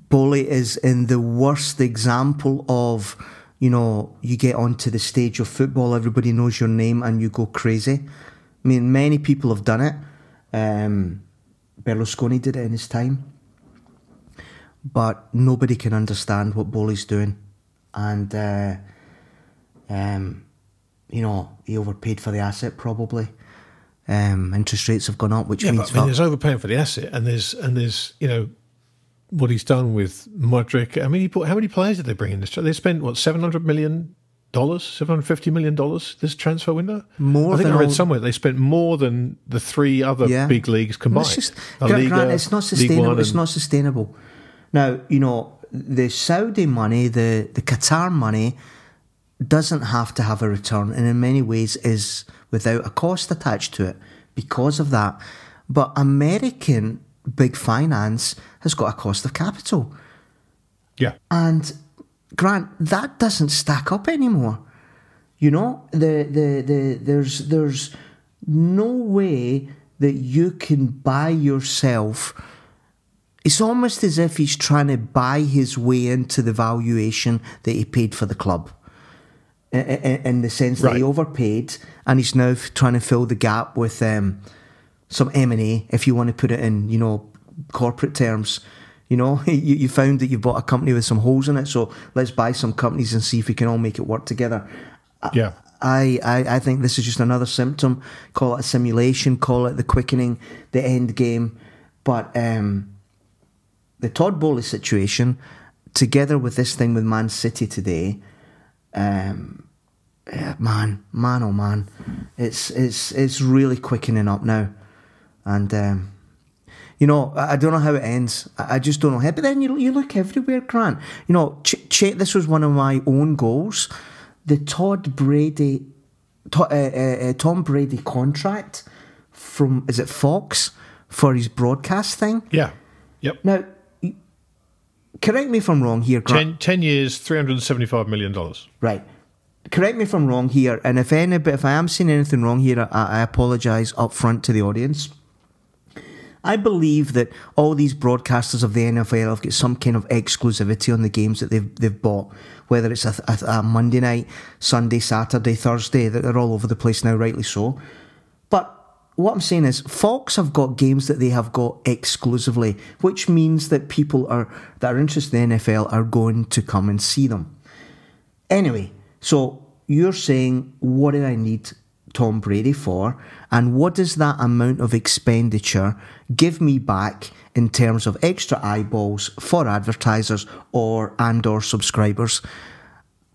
[0.10, 3.16] Boehly is in the worst example of
[3.60, 7.30] you know you get onto the stage of football, everybody knows your name, and you
[7.30, 8.02] go crazy.
[8.64, 9.95] I mean, many people have done it.
[10.52, 11.24] Um,
[11.84, 13.34] Berlusconi did it in his time.
[14.84, 17.38] But nobody can understand what Boehly's doing.
[17.93, 18.75] And, uh,
[19.89, 20.45] um,
[21.11, 23.27] you know, he overpaid for the asset probably.
[24.07, 26.67] Um, interest rates have gone up, which yeah, means but, I mean, there's overpaying for
[26.67, 28.49] the asset, and there's and there's you know
[29.30, 31.03] what he's done with Mudryk.
[31.03, 32.55] I mean, he bought, how many players did they bring in this?
[32.55, 34.15] They spent what seven hundred million
[34.52, 37.04] dollars, seven hundred fifty million dollars this transfer window.
[37.18, 37.54] More.
[37.54, 37.91] I think I read all...
[37.91, 40.47] somewhere they spent more than the three other yeah.
[40.47, 41.28] big leagues combined.
[41.28, 43.20] It's, just, Liga, Grant, it's not sustainable.
[43.20, 44.16] It's not sustainable.
[44.74, 48.58] Now you know the Saudi money, the the Qatar money,
[49.45, 53.74] doesn't have to have a return, and in many ways is without a cost attached
[53.76, 53.97] to it
[54.36, 55.20] because of that.
[55.70, 57.04] But American
[57.36, 59.93] big finance has got a cost of capital.
[60.97, 61.72] Yeah, and
[62.36, 64.59] Grant, that doesn't stack up anymore.
[65.38, 67.95] You know, the, the, the, there's, there's
[68.45, 69.69] no way
[69.99, 72.34] that you can buy yourself.
[73.45, 77.86] It's almost as if he's trying to buy his way into the valuation that he
[77.86, 78.71] paid for the club.
[79.71, 80.97] In, the sense that right.
[80.97, 81.77] he overpaid,
[82.07, 84.41] and he's now trying to fill the gap with um,
[85.09, 87.30] some M and A, if you want to put it in, you know,
[87.71, 88.61] corporate terms
[89.10, 91.66] You know, you, you found that you bought a company with some holes in it,
[91.66, 94.68] so let's buy some companies and see if we can all make it work together.
[95.34, 95.53] Yeah.
[95.82, 98.01] I, I, I think this is just another symptom.
[98.34, 100.39] Call it a simulation, call it the quickening,
[100.72, 101.57] the end game.
[102.03, 102.95] But um,
[103.99, 105.38] the Todd Boehly situation,
[105.93, 108.20] together with this thing with Man City today,
[108.93, 109.68] um,
[110.28, 111.89] yeah, man, man, oh man,
[112.38, 114.70] it's it's it's really quickening up now,
[115.43, 116.12] and um,
[117.00, 118.50] you know I, I don't know how it ends.
[118.58, 119.32] I, I just don't know how.
[119.32, 121.00] But then you you look everywhere, Grant.
[121.28, 123.89] You know, ch- ch- this was one of my own goals.
[124.45, 125.86] The Todd Brady,
[126.52, 128.84] to, uh, uh, uh, Tom Brady contract
[129.32, 130.72] from is it Fox
[131.08, 132.41] for his broadcast thing.
[132.52, 132.72] Yeah.
[133.22, 133.39] Yep.
[133.43, 133.64] Now,
[135.22, 136.60] correct me if I'm wrong here, Grant.
[136.62, 138.34] 10, 10 years, $375 million.
[138.80, 139.04] Right.
[139.72, 142.41] Correct me if I'm wrong here, and if any, but if I am seeing anything
[142.43, 145.10] wrong here, I, I apologise up front to the audience.
[146.43, 150.93] I believe that all these broadcasters of the NFL have got some kind of exclusivity
[150.93, 152.31] on the games that they've they've bought,
[152.67, 154.27] whether it's a, a, a Monday night,
[154.59, 156.07] Sunday, Saturday, Thursday.
[156.07, 157.79] that They're all over the place now, rightly so.
[158.49, 158.75] But
[159.15, 163.67] what I'm saying is, Fox have got games that they have got exclusively, which means
[163.67, 164.47] that people are
[164.79, 167.53] that are interested in the NFL are going to come and see them.
[168.49, 171.71] Anyway, so you're saying, what do I need
[172.14, 173.22] Tom Brady for?
[173.51, 175.95] And what does that amount of expenditure
[176.36, 182.41] give me back in terms of extra eyeballs for advertisers or and or subscribers?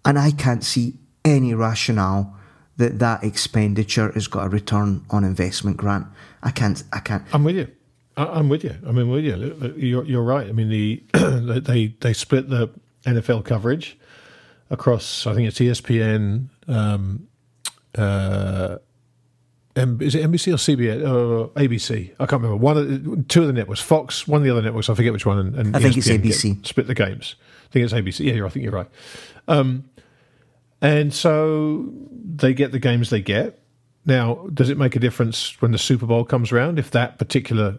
[0.04, 0.94] And I can't see
[1.24, 2.34] any rationale
[2.76, 6.06] that that expenditure has got a return on investment grant.
[6.42, 6.82] I can't.
[6.92, 7.24] I can't.
[7.32, 7.68] I'm with you.
[8.16, 8.76] I'm with you.
[8.86, 9.74] I mean, with you.
[9.76, 10.48] You're, you're right.
[10.48, 11.02] I mean, the
[11.60, 12.70] they they split the
[13.04, 13.98] NFL coverage
[14.70, 15.26] across.
[15.26, 16.48] I think it's ESPN.
[16.68, 17.28] Um,
[17.96, 18.78] uh,
[19.76, 22.12] M- is it NBC or CBS or ABC?
[22.20, 22.56] I can't remember.
[22.56, 24.28] One, of the, two of the networks, Fox.
[24.28, 25.38] One of the other networks, I forget which one.
[25.38, 26.66] And, and I think it's ESPN get- ABC.
[26.66, 27.34] split the games.
[27.68, 28.24] I think it's ABC.
[28.24, 28.88] Yeah, you're, I think you're right.
[29.48, 29.88] Um,
[30.80, 33.58] and so they get the games they get.
[34.06, 37.78] Now, does it make a difference when the Super Bowl comes around if that particular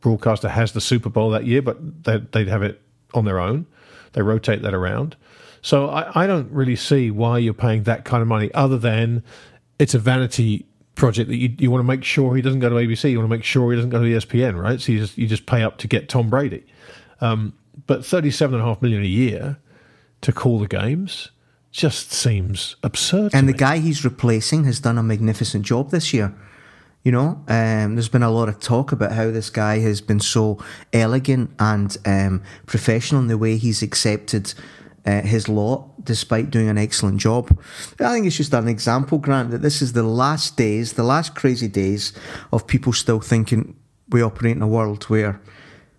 [0.00, 2.80] broadcaster has the Super Bowl that year, but they, they'd have it
[3.14, 3.66] on their own?
[4.12, 5.16] They rotate that around.
[5.68, 9.22] So I, I don't really see why you're paying that kind of money other than
[9.78, 10.64] it's a vanity
[10.94, 13.10] project that you, you want to make sure he doesn't go to ABC.
[13.10, 14.80] You want to make sure he doesn't go to ESPN, right?
[14.80, 16.64] So you just, you just pay up to get Tom Brady.
[17.20, 17.52] Um,
[17.86, 19.58] but thirty-seven and a half million a year
[20.22, 21.32] to call the games
[21.70, 23.34] just seems absurd.
[23.34, 23.58] And the me.
[23.58, 26.34] guy he's replacing has done a magnificent job this year.
[27.02, 30.20] You know, um, there's been a lot of talk about how this guy has been
[30.20, 30.64] so
[30.94, 34.54] elegant and um, professional in the way he's accepted
[35.08, 37.58] uh, his lot, despite doing an excellent job.
[37.98, 41.34] I think it's just an example, Grant, that this is the last days, the last
[41.34, 42.12] crazy days
[42.52, 43.74] of people still thinking
[44.10, 45.40] we operate in a world where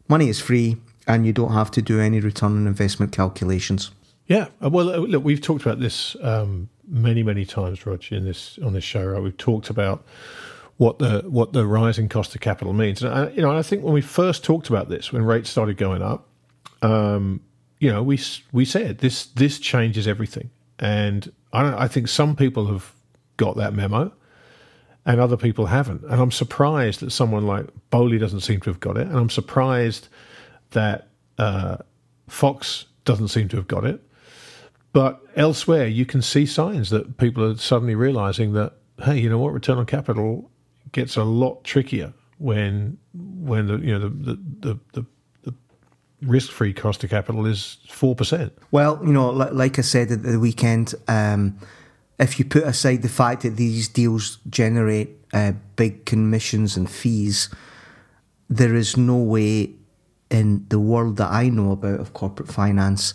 [0.07, 3.91] money is free and you don't have to do any return on investment calculations.
[4.28, 8.26] Yeah, uh, well, uh, look, we've talked about this um, many, many times, Roger, in
[8.26, 9.03] this on this show.
[9.03, 10.05] Right, we've talked about
[10.78, 13.01] what the what the rising cost of capital means.
[13.01, 15.78] And I, you know, I think when we first talked about this, when rates started
[15.78, 16.28] going up,
[16.84, 17.41] um,
[17.80, 18.19] you know, we
[18.51, 20.49] we said this this changes everything.
[20.80, 21.73] And I don't.
[21.73, 22.93] I think some people have
[23.38, 24.11] got that memo,
[25.05, 26.03] and other people haven't.
[26.03, 29.07] And I'm surprised that someone like Boehly doesn't seem to have got it.
[29.07, 30.07] And I'm surprised
[30.71, 31.07] that
[31.38, 31.77] uh,
[32.27, 34.01] Fox doesn't seem to have got it.
[34.91, 38.73] But elsewhere, you can see signs that people are suddenly realizing that,
[39.03, 40.49] hey, you know what, return on capital
[40.91, 45.05] gets a lot trickier when when the you know the the, the, the
[46.22, 48.53] risk free cost of capital is four percent.
[48.72, 51.57] Well, you know, li- like I said at the weekend, um,
[52.20, 57.49] if you put aside the fact that these deals generate uh, big commissions and fees,
[58.49, 59.72] there is no way
[60.30, 63.13] in the world that I know about of corporate finance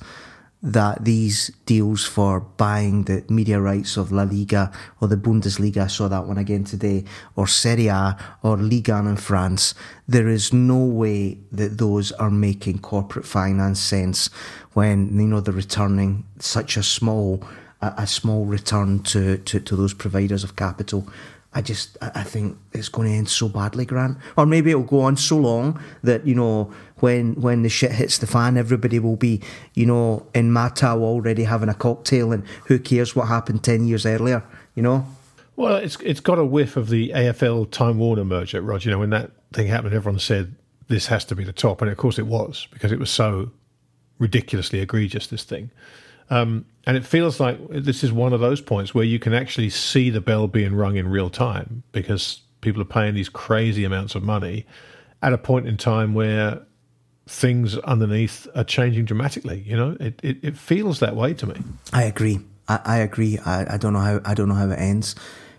[0.64, 5.86] that these deals for buying the media rights of La Liga or the Bundesliga, I
[5.88, 7.04] saw that one again today,
[7.36, 9.74] or Serie A or Liga in France,
[10.08, 14.30] there is no way that those are making corporate finance sense
[14.72, 17.44] when you know they're returning such a small
[17.82, 21.06] a, small return to, to, to those providers of capital.
[21.52, 24.18] I just I think it's going to end so badly, Grant.
[24.36, 28.18] Or maybe it'll go on so long that you know when when the shit hits
[28.18, 29.40] the fan, everybody will be
[29.74, 34.06] you know in Matau already having a cocktail, and who cares what happened ten years
[34.06, 34.44] earlier?
[34.74, 35.06] You know.
[35.56, 38.90] Well, it's it's got a whiff of the AOL Time Warner merger, Roger.
[38.90, 40.54] You know, when that thing happened, everyone said
[40.88, 43.50] this has to be the top, and of course it was because it was so
[44.18, 45.26] ridiculously egregious.
[45.26, 45.70] This thing,
[46.30, 49.70] um, and it feels like this is one of those points where you can actually
[49.70, 54.14] see the bell being rung in real time because people are paying these crazy amounts
[54.14, 54.66] of money
[55.22, 56.62] at a point in time where
[57.26, 59.62] things underneath are changing dramatically.
[59.66, 61.56] You know, it, it, it feels that way to me.
[61.92, 62.40] I agree.
[62.68, 63.38] I, I agree.
[63.38, 65.14] I, I don't know how I don't know how it ends.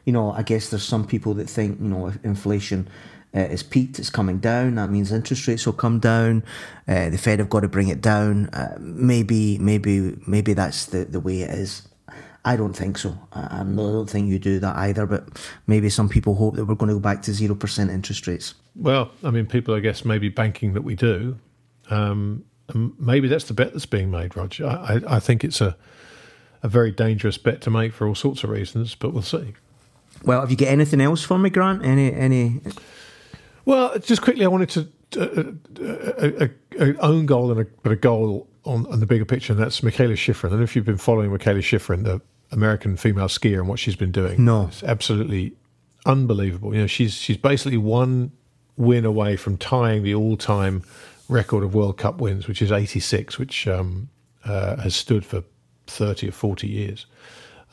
[0.06, 2.88] You know, I guess there's some people that think you know if inflation
[3.36, 4.76] uh, is peaked, it's coming down.
[4.76, 6.44] That means interest rates will come down.
[6.88, 8.48] Uh, the Fed have got to bring it down.
[8.50, 11.88] Uh, maybe, maybe, maybe that's the, the way it is.
[12.46, 13.18] I don't think so.
[13.34, 15.06] I, I don't think you do that either.
[15.06, 15.28] But
[15.68, 18.54] maybe some people hope that we're going to go back to zero percent interest rates.
[18.76, 21.38] Well, I mean, people, I guess, maybe banking that we do.
[21.90, 24.66] Um, maybe that's the bet that's being made, Roger.
[24.66, 25.76] I, I, I think it's a
[26.66, 29.54] a very dangerous bet to make for all sorts of reasons, but we'll see.
[30.24, 31.86] Well, have you got anything else for me, Grant?
[31.86, 32.62] Any any?
[33.66, 37.92] Well, just quickly, I wanted to uh, a, a, a, own goal and a, but
[37.92, 40.52] a goal on, on the bigger picture, and that's Mikaela Shiffrin.
[40.54, 42.20] And if you've been following Mikaela Shiffrin, the
[42.52, 45.54] American female skier, and what she's been doing, no, it's absolutely
[46.06, 46.74] unbelievable.
[46.74, 48.32] You know, she's she's basically one
[48.78, 50.84] win away from tying the all-time
[51.28, 54.10] record of World Cup wins, which is 86, which um,
[54.44, 55.44] uh, has stood for
[55.88, 57.06] 30 or 40 years.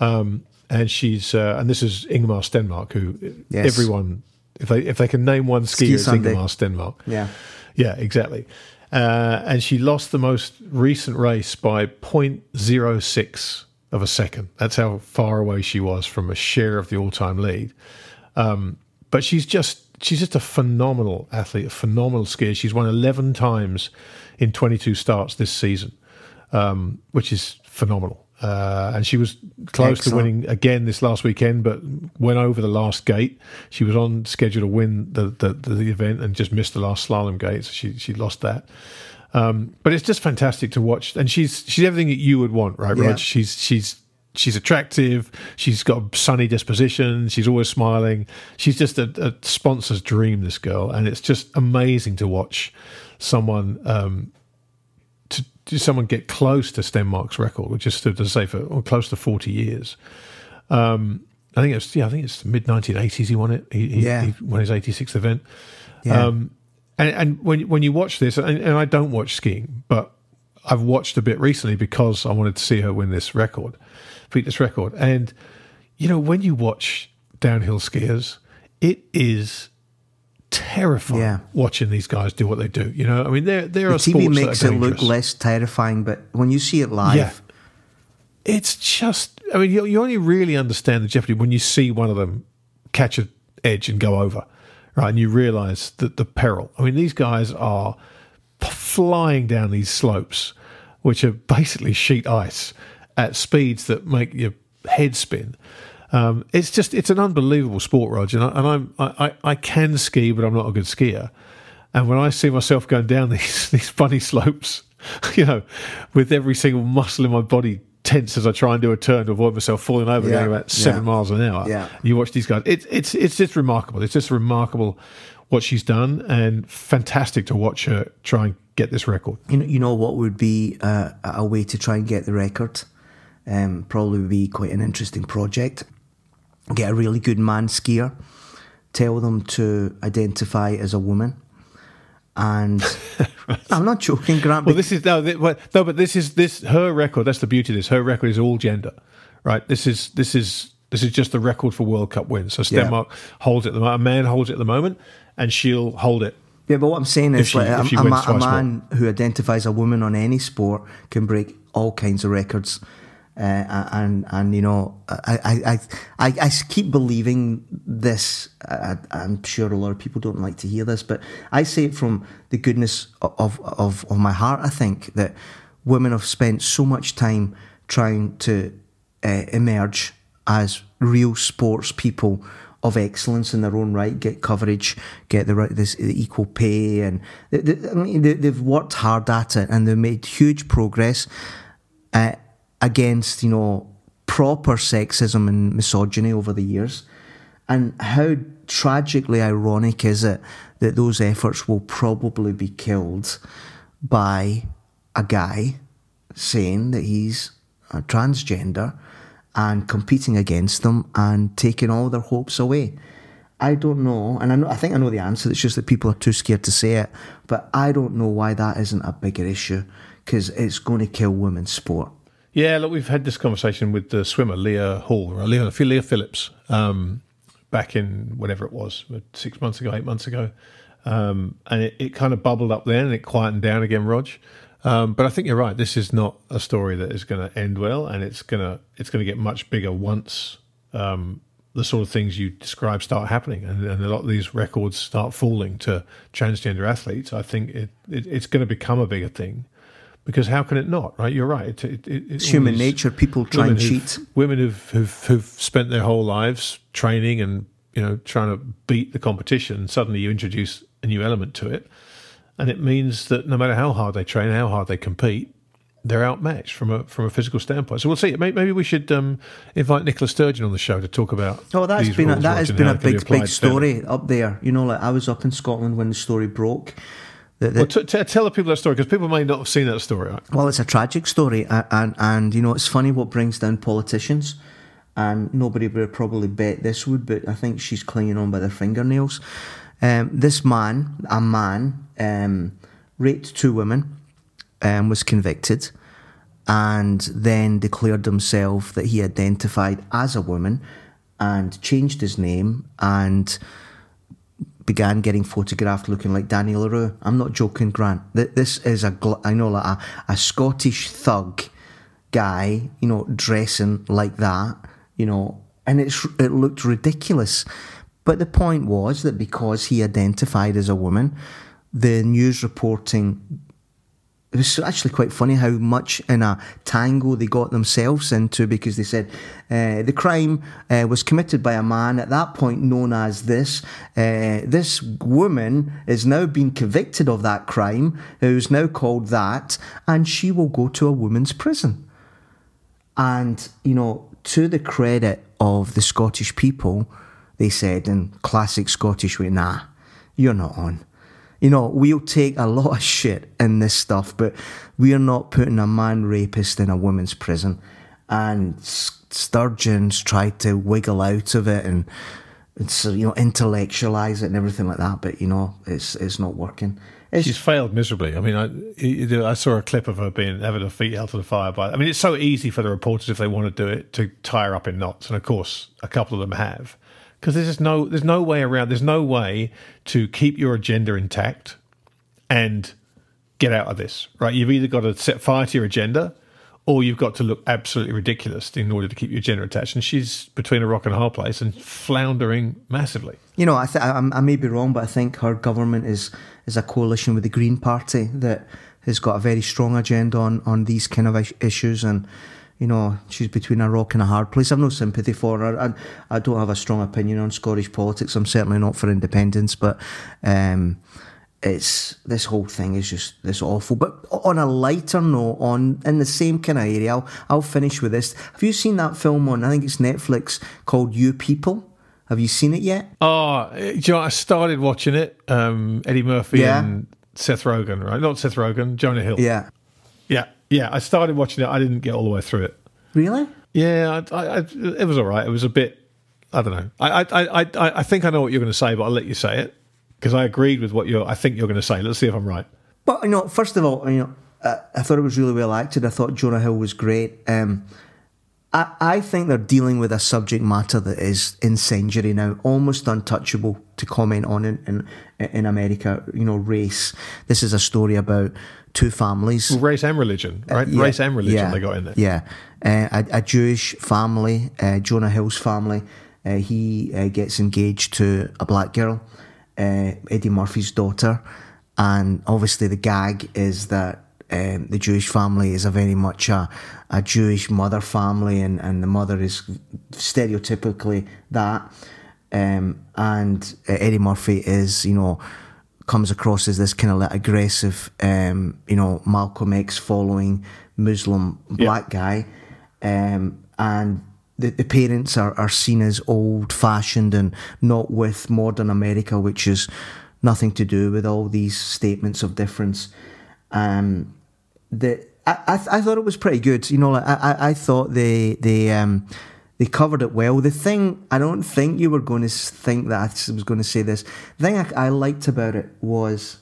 [0.00, 3.18] Um, and she's uh, and this is Ingemar Stenmark, who
[3.50, 3.66] yes.
[3.66, 4.22] everyone
[4.58, 6.94] if they if they can name one skier, it's Ingemar Stenmark.
[7.06, 7.28] Yeah,
[7.74, 8.46] yeah, exactly.
[8.90, 14.48] Uh, and she lost the most recent race by 0.06 of a second.
[14.58, 17.72] That's how far away she was from a share of the all-time lead.
[18.36, 18.76] Um,
[19.10, 22.56] but she's just she's just a phenomenal athlete, a phenomenal skier.
[22.56, 23.90] She's won 11 times
[24.38, 25.92] in 22 starts this season,
[26.52, 28.26] um, which is phenomenal.
[28.40, 29.36] Uh, and she was
[29.66, 30.10] close Excellent.
[30.10, 31.80] to winning again this last weekend, but
[32.18, 33.40] went over the last gate.
[33.70, 37.08] She was on schedule to win the, the, the event and just missed the last
[37.08, 38.68] slalom gate, so she she lost that.
[39.32, 42.80] Um, but it's just fantastic to watch, and she's she's everything that you would want,
[42.80, 43.10] right, yeah.
[43.10, 43.18] Rog?
[43.18, 44.01] She's she's
[44.34, 45.30] she's attractive.
[45.56, 47.28] She's got a sunny disposition.
[47.28, 48.26] She's always smiling.
[48.56, 50.42] She's just a, a sponsor's dream.
[50.42, 52.72] This girl, and it's just amazing to watch
[53.18, 54.32] someone um,
[55.66, 58.82] to someone get close to Stenmark's record, which has stood, as I say, for well,
[58.82, 59.96] close to 40 years.
[60.70, 61.24] Um,
[61.56, 63.26] I think it's yeah, I think it's mid 1980s.
[63.26, 63.66] He won it.
[63.70, 64.22] He, yeah.
[64.22, 65.42] he, won his 86th event.
[66.02, 66.26] Yeah.
[66.26, 66.50] Um,
[66.98, 70.12] and, and when when you watch this, and, and, I don't watch skiing, but
[70.64, 73.74] I've watched a bit recently because I wanted to see her win this record,
[74.32, 74.94] beat this record.
[74.94, 75.32] And
[75.96, 77.10] you know, when you watch
[77.40, 78.38] downhill skiers,
[78.80, 79.68] it is
[80.50, 81.38] terrifying yeah.
[81.54, 82.90] watching these guys do what they do.
[82.90, 86.20] You know, I mean, there there the are TV makes it look less terrifying, but
[86.32, 87.32] when you see it live, yeah.
[88.44, 89.40] it's just.
[89.54, 92.46] I mean, you, you only really understand the jeopardy when you see one of them
[92.92, 93.28] catch an
[93.64, 94.46] edge and go over,
[94.94, 95.10] right?
[95.10, 96.72] And you realise that the peril.
[96.78, 97.96] I mean, these guys are
[98.60, 100.54] flying down these slopes,
[101.02, 102.72] which are basically sheet ice
[103.16, 104.54] at speeds that make your
[104.88, 105.56] head spin.
[106.12, 108.38] Um, it's just it's an unbelievable sport, Roger.
[108.38, 111.30] And, I, and I'm I, I can ski, but I'm not a good skier.
[111.94, 114.82] And when I see myself going down these these funny slopes,
[115.34, 115.62] you know,
[116.14, 119.26] with every single muscle in my body tense as I try and do a turn
[119.26, 120.34] to avoid myself falling over yeah.
[120.34, 121.06] going about seven yeah.
[121.06, 121.68] miles an hour.
[121.68, 121.88] Yeah.
[122.02, 122.62] You watch these guys.
[122.66, 124.02] It's it's it's just remarkable.
[124.02, 124.98] It's just remarkable
[125.48, 129.38] what she's done and fantastic to watch her try and get this record.
[129.50, 132.32] You know, you know what would be uh, a way to try and get the
[132.32, 132.82] record?
[133.46, 135.84] Um, probably be quite an interesting project
[136.74, 138.14] get a really good man skier,
[138.92, 141.36] tell them to identify as a woman.
[142.36, 142.82] And
[143.70, 144.64] I'm not joking, Grant.
[144.64, 147.24] Well, this is no, no, but this is this her record.
[147.24, 147.88] That's the beauty of this.
[147.88, 148.94] Her record is all gender,
[149.44, 149.66] right?
[149.68, 152.54] This is this is this is just the record for World Cup wins.
[152.54, 153.16] So Stenmark yeah.
[153.40, 153.76] holds it.
[153.76, 154.98] A man holds it at the moment,
[155.36, 156.34] and she'll hold it.
[156.68, 159.72] Yeah, but what I'm saying is, she, like, a, a, a man who identifies a
[159.72, 162.80] woman on any sport can break all kinds of records.
[163.34, 165.78] Uh, and and you know I, I
[166.18, 168.50] I I keep believing this.
[168.68, 171.84] I, am sure a lot of people don't like to hear this, but I say
[171.84, 174.60] it from the goodness of of of my heart.
[174.62, 175.34] I think that
[175.86, 177.56] women have spent so much time
[177.88, 178.78] trying to
[179.24, 180.12] uh, emerge
[180.46, 182.44] as real sports people
[182.82, 184.96] of excellence in their own right, get coverage,
[185.28, 187.20] get the right this the equal pay, and
[187.50, 191.26] they, they, I mean, they, have worked hard at it and they've made huge progress.
[192.12, 192.32] Uh,
[192.82, 193.88] against, you know,
[194.26, 197.04] proper sexism and misogyny over the years.
[197.68, 200.40] And how tragically ironic is it
[200.80, 203.38] that those efforts will probably be killed
[204.02, 204.64] by
[205.14, 205.76] a guy
[206.34, 207.52] saying that he's
[207.90, 208.98] a transgender
[209.54, 212.94] and competing against them and taking all their hopes away.
[213.60, 215.48] I don't know, and I, know, I think I know the answer.
[215.48, 217.10] It's just that people are too scared to say it.
[217.46, 219.84] But I don't know why that isn't a bigger issue
[220.24, 222.10] because it's going to kill women's sport.
[222.52, 226.50] Yeah, look, we've had this conversation with the swimmer Leah Hall, or Leah, Leah Phillips,
[226.68, 227.22] um,
[227.70, 230.50] back in whatever it was, six months ago, eight months ago.
[231.06, 234.28] Um, and it, it kind of bubbled up then and it quietened down again, Rog.
[234.84, 235.76] Um, but I think you're right.
[235.76, 239.10] This is not a story that is going to end well, and it's gonna it's
[239.10, 240.58] going to get much bigger once
[240.92, 241.40] um,
[241.74, 244.96] the sort of things you describe start happening, and, and, a lot of these records
[244.96, 247.32] start falling to transgender athletes.
[247.32, 249.64] I think it, it it's going to become a bigger thing
[250.24, 251.18] because how can it not?
[251.18, 251.32] Right?
[251.32, 251.68] You're right.
[251.68, 253.10] It, it, it, it's human nature.
[253.10, 254.18] People try and cheat.
[254.34, 259.12] Women who've, who've who've spent their whole lives training and you know trying to beat
[259.12, 259.88] the competition.
[259.88, 261.90] Suddenly, you introduce a new element to it
[262.58, 265.54] and it means that no matter how hard they train, how hard they compete,
[266.04, 268.00] they're outmatched from a from a physical standpoint.
[268.00, 268.34] So we'll see.
[268.36, 269.38] Maybe we should um,
[269.74, 271.64] invite Nicola Sturgeon on the show to talk about.
[271.74, 274.10] Oh, that's been a, that has been a big big story better.
[274.10, 274.58] up there.
[274.62, 276.94] You know, like I was up in Scotland when the story broke.
[277.62, 279.68] The, the, well, t- t- tell the people that story because people may not have
[279.68, 280.32] seen that story.
[280.32, 280.42] Right?
[280.50, 283.76] Well, it's a tragic story, and, and and you know it's funny what brings down
[283.76, 284.56] politicians.
[285.14, 288.70] And nobody would probably bet this would, but I think she's clinging on by their
[288.70, 289.40] fingernails.
[290.00, 292.78] Um, this man, a man, um,
[293.18, 294.16] raped two women,
[294.80, 295.90] um, was convicted,
[296.66, 300.80] and then declared himself that he identified as a woman,
[301.38, 303.58] and changed his name and
[304.86, 307.16] began getting photographed looking like Danny La Rue.
[307.22, 308.22] I'm not joking, Grant.
[308.34, 311.62] This is a I know like a, a Scottish thug
[312.30, 314.76] guy, you know, dressing like that,
[315.16, 317.64] you know, and it's it looked ridiculous.
[318.24, 321.36] But the point was that because he identified as a woman,
[321.92, 323.61] the news reporting
[324.52, 328.98] it was actually quite funny how much in a tango they got themselves into because
[328.98, 329.30] they said
[329.70, 333.82] uh, the crime uh, was committed by a man at that point known as this.
[334.14, 340.28] Uh, this woman is now being convicted of that crime, who's now called that, and
[340.28, 342.06] she will go to a woman's prison.
[343.16, 347.08] And, you know, to the credit of the Scottish people,
[347.56, 349.80] they said in classic Scottish way, nah,
[350.36, 351.06] you're not on.
[351.62, 354.52] You know, we'll take a lot of shit in this stuff, but
[354.98, 357.80] we are not putting a man rapist in a woman's prison.
[358.28, 362.04] And Sturgeon's tried to wiggle out of it and,
[362.74, 366.56] and you know intellectualize it and everything like that, but you know it's it's not
[366.56, 366.98] working.
[367.30, 368.36] It's, She's failed miserably.
[368.36, 371.36] I mean, I, I saw a clip of her being having her feet held to
[371.36, 371.92] the fire by.
[371.92, 374.32] I mean, it's so easy for the reporters if they want to do it to
[374.42, 376.96] tie her up in knots, and of course, a couple of them have
[377.42, 378.88] because there's just no there's no way around.
[378.88, 379.72] There's no way
[380.06, 381.74] to keep your agenda intact
[382.48, 382.92] and
[383.58, 384.28] get out of this.
[384.38, 384.54] Right?
[384.54, 386.36] You've either got to set fire to your agenda,
[386.86, 389.96] or you've got to look absolutely ridiculous in order to keep your agenda attached.
[389.96, 393.36] And she's between a rock and a hard place and floundering massively.
[393.56, 396.30] You know, I, th- I, I may be wrong, but I think her government is
[396.66, 398.68] is a coalition with the Green Party that
[399.00, 402.24] has got a very strong agenda on on these kind of issues and
[402.82, 404.72] you know, she's between a rock and a hard place.
[404.72, 405.76] I've no sympathy for her.
[405.78, 405.94] and
[406.30, 408.34] I don't have a strong opinion on Scottish politics.
[408.34, 410.00] I'm certainly not for independence, but
[410.42, 411.00] um,
[411.62, 413.94] it's this whole thing is just this awful.
[413.94, 418.02] But on a lighter note, on in the same kind of area, I'll, I'll finish
[418.02, 418.32] with this.
[418.32, 419.62] Have you seen that film on?
[419.62, 421.88] I think it's Netflix called You People.
[422.30, 423.14] Have you seen it yet?
[423.20, 425.38] Oh, you know, I started watching it.
[425.46, 426.80] Um, Eddie Murphy yeah.
[426.80, 427.06] and
[427.36, 428.20] Seth Rogen, right?
[428.20, 429.38] Not Seth Rogen, Jonah Hill.
[429.38, 429.70] Yeah.
[430.26, 430.46] Yeah.
[430.72, 431.68] Yeah, I started watching it.
[431.68, 432.80] I didn't get all the way through it.
[433.12, 433.46] Really?
[433.74, 435.46] Yeah, I, I, it was all right.
[435.46, 435.98] It was a bit.
[436.50, 436.90] I don't know.
[436.98, 439.26] I, I, I, I think I know what you're going to say, but I'll let
[439.26, 439.74] you say it
[440.18, 441.26] because I agreed with what you're.
[441.26, 442.00] I think you're going to say.
[442.00, 442.66] Let's see if I'm right.
[443.04, 445.74] But you know, first of all, you know, uh, I thought it was really well
[445.74, 446.06] acted.
[446.06, 447.40] I thought Jonah Hill was great.
[447.46, 447.84] Um,
[448.72, 453.78] I, I think they're dealing with a subject matter that is incendiary now, almost untouchable
[453.98, 455.06] to comment on in,
[455.38, 456.24] in, in America.
[456.32, 457.14] You know, race.
[457.48, 458.52] This is a story about
[458.94, 459.70] two families.
[459.70, 460.86] Well, race and religion, right?
[460.86, 462.14] Uh, yeah, race and religion yeah, they got in there.
[462.16, 462.40] Yeah.
[462.84, 466.02] Uh, a, a, Jewish family, uh, Jonah Hill's family,
[466.44, 469.22] uh, he uh, gets engaged to a black girl,
[469.78, 471.42] uh, Eddie Murphy's daughter.
[471.96, 476.68] And obviously, the gag is that um, the Jewish family is a very much a,
[477.10, 479.62] a Jewish mother family, and, and the mother is
[480.10, 481.92] stereotypically that.
[482.50, 485.38] Um, and Eddie Murphy is, you know,
[486.06, 490.64] comes across as this kind of like aggressive, um, you know, Malcolm X following
[490.96, 492.46] Muslim black guy,
[493.02, 494.24] um, and
[494.58, 499.66] the, the parents are, are seen as old fashioned and not with modern America, which
[499.66, 499.88] is
[500.42, 503.08] nothing to do with all these statements of difference.
[503.70, 504.34] Um,
[504.90, 506.90] the I, I, I thought it was pretty good.
[506.90, 509.26] You know, like I, I thought the they um
[509.82, 510.60] they covered it well.
[510.60, 513.84] The thing I don't think you were going to think that I was going to
[513.84, 514.22] say this.
[514.58, 516.58] The thing I, I liked about it was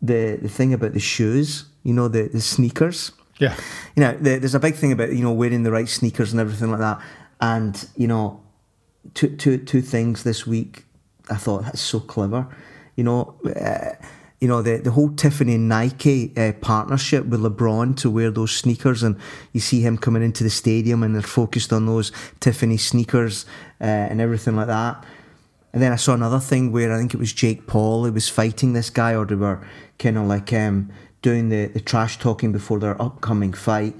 [0.00, 1.66] the the thing about the shoes.
[1.82, 3.12] You know, the the sneakers.
[3.36, 3.54] Yeah.
[3.94, 6.40] You know, the, there's a big thing about you know wearing the right sneakers and
[6.40, 7.02] everything like that.
[7.42, 8.40] And you know,
[9.12, 10.86] two two two things this week.
[11.28, 12.48] I thought that's so clever.
[12.96, 13.34] You know.
[13.44, 13.96] Uh,
[14.40, 19.02] you know the the whole Tiffany Nike uh, partnership with LeBron to wear those sneakers,
[19.02, 19.16] and
[19.52, 22.10] you see him coming into the stadium, and they're focused on those
[22.40, 23.44] Tiffany sneakers
[23.80, 25.04] uh, and everything like that.
[25.72, 28.28] And then I saw another thing where I think it was Jake Paul who was
[28.28, 29.64] fighting this guy, or they were
[29.98, 30.90] kind of like um,
[31.22, 33.94] doing the, the trash talking before their upcoming fight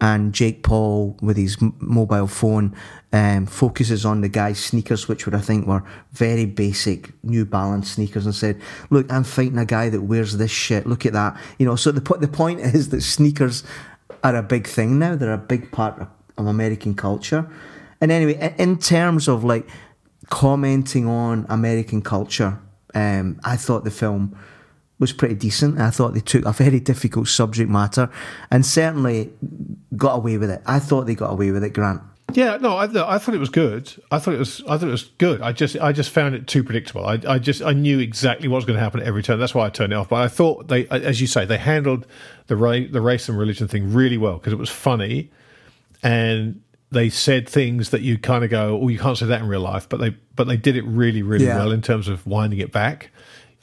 [0.00, 2.74] and Jake Paul with his m- mobile phone
[3.12, 5.82] um, focuses on the guy's sneakers, which would I think were
[6.12, 10.50] very basic New Balance sneakers, and said, "Look, I'm fighting a guy that wears this
[10.50, 10.86] shit.
[10.86, 11.76] Look at that." You know.
[11.76, 13.64] So the the point is that sneakers
[14.22, 15.16] are a big thing now.
[15.16, 17.48] They're a big part of, of American culture.
[18.00, 19.68] And anyway, in terms of like
[20.30, 22.58] commenting on American culture,
[22.94, 24.38] um, I thought the film
[24.98, 25.78] was pretty decent.
[25.78, 28.10] I thought they took a very difficult subject matter
[28.50, 29.30] and certainly
[29.96, 30.62] got away with it.
[30.66, 32.02] I thought they got away with it, Grant.
[32.34, 33.90] Yeah, no, I, I thought it was good.
[34.10, 34.62] I thought it was.
[34.68, 35.40] I thought it was good.
[35.40, 37.06] I just, I just found it too predictable.
[37.06, 39.38] I, I just, I knew exactly what was going to happen at every turn.
[39.38, 40.10] That's why I turned it off.
[40.10, 42.06] But I thought they, as you say, they handled
[42.48, 45.30] the race, the race and religion thing really well because it was funny,
[46.02, 49.48] and they said things that you kind of go, "Oh, you can't say that in
[49.48, 51.56] real life," but they, but they did it really, really yeah.
[51.56, 53.10] well in terms of winding it back.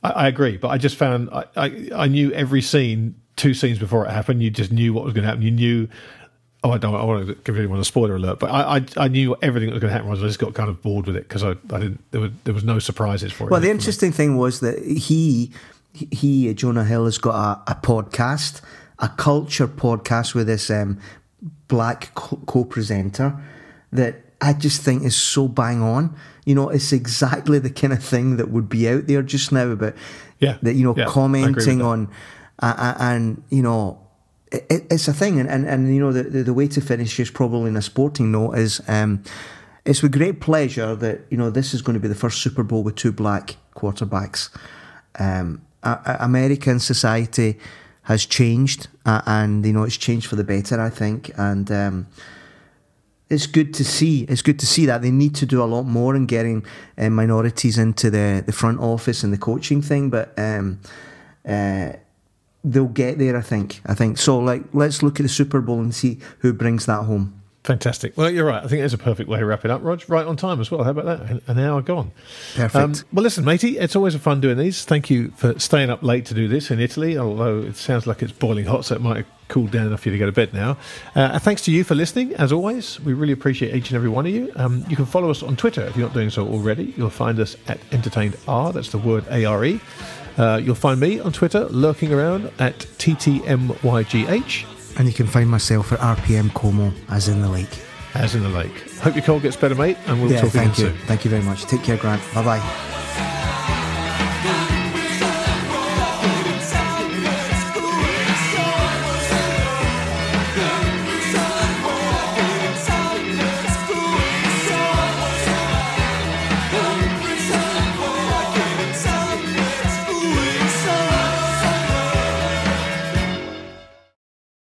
[0.05, 3.79] I, I agree, but I just found I, I, I knew every scene two scenes
[3.79, 4.41] before it happened.
[4.41, 5.43] You just knew what was going to happen.
[5.43, 5.87] You knew
[6.65, 6.95] Oh, I don't.
[6.95, 9.75] I want to give anyone a spoiler alert, but I, I, I knew everything that
[9.75, 10.11] was going to happen.
[10.11, 12.03] I just got kind of bored with it because I, I didn't.
[12.09, 13.51] There was there was no surprises for it.
[13.51, 15.51] Well, the interesting thing was that he
[15.93, 17.35] he Jonah Hill has got
[17.67, 18.61] a, a podcast,
[18.97, 20.99] a culture podcast with this um,
[21.67, 23.37] black co-presenter
[23.91, 26.15] that I just think is so bang on.
[26.45, 29.69] You know, it's exactly the kind of thing that would be out there just now
[29.69, 29.95] about
[30.39, 32.09] yeah that you know yeah, commenting on
[32.59, 34.05] uh, and you know
[34.51, 37.19] it, it's a thing, and, and, and you know the, the, the way to finish
[37.19, 39.23] is probably in a sporting note is um,
[39.85, 42.63] it's with great pleasure that you know this is going to be the first Super
[42.63, 44.49] Bowl with two black quarterbacks.
[45.17, 47.59] Um, American society
[48.03, 51.71] has changed, uh, and you know it's changed for the better, I think, and.
[51.71, 52.07] Um,
[53.29, 54.23] it's good to see.
[54.23, 56.65] It's good to see that they need to do a lot more in getting
[56.97, 60.09] uh, minorities into the, the front office and the coaching thing.
[60.09, 60.79] But um,
[61.47, 61.93] uh,
[62.63, 63.35] they'll get there.
[63.35, 63.81] I think.
[63.85, 64.37] I think so.
[64.39, 67.41] Like, let's look at the Super Bowl and see who brings that home.
[67.65, 68.15] Fantastic.
[68.15, 68.63] Well, you're right.
[68.63, 70.03] I think there's a perfect way to wrap it up, Rog.
[70.07, 70.83] Right on time as well.
[70.83, 71.41] How about that?
[71.47, 72.11] An hour gone.
[72.53, 72.75] Perfect.
[72.75, 74.85] Um, well, listen, matey, it's always a fun doing these.
[74.85, 78.21] Thank you for staying up late to do this in Italy, although it sounds like
[78.21, 80.31] it's boiling hot, so it might have cooled down enough for you to go to
[80.31, 80.77] bed now.
[81.15, 82.99] Uh, thanks to you for listening, as always.
[82.99, 84.51] We really appreciate each and every one of you.
[84.55, 86.93] Um, you can follow us on Twitter if you're not doing so already.
[86.95, 88.73] You'll find us at Entertained R.
[88.73, 89.79] That's the word A R E.
[90.37, 94.74] Uh, you'll find me on Twitter lurking around at TTMYGH.
[94.97, 97.81] And you can find myself at RPM Como, as in the lake.
[98.13, 98.89] As in the lake.
[99.01, 100.85] Hope your cold gets better, mate, and we'll yeah, talk again soon.
[100.85, 101.65] Yeah, thank you, thank you very much.
[101.65, 102.21] Take care, Grant.
[102.33, 103.71] Bye bye.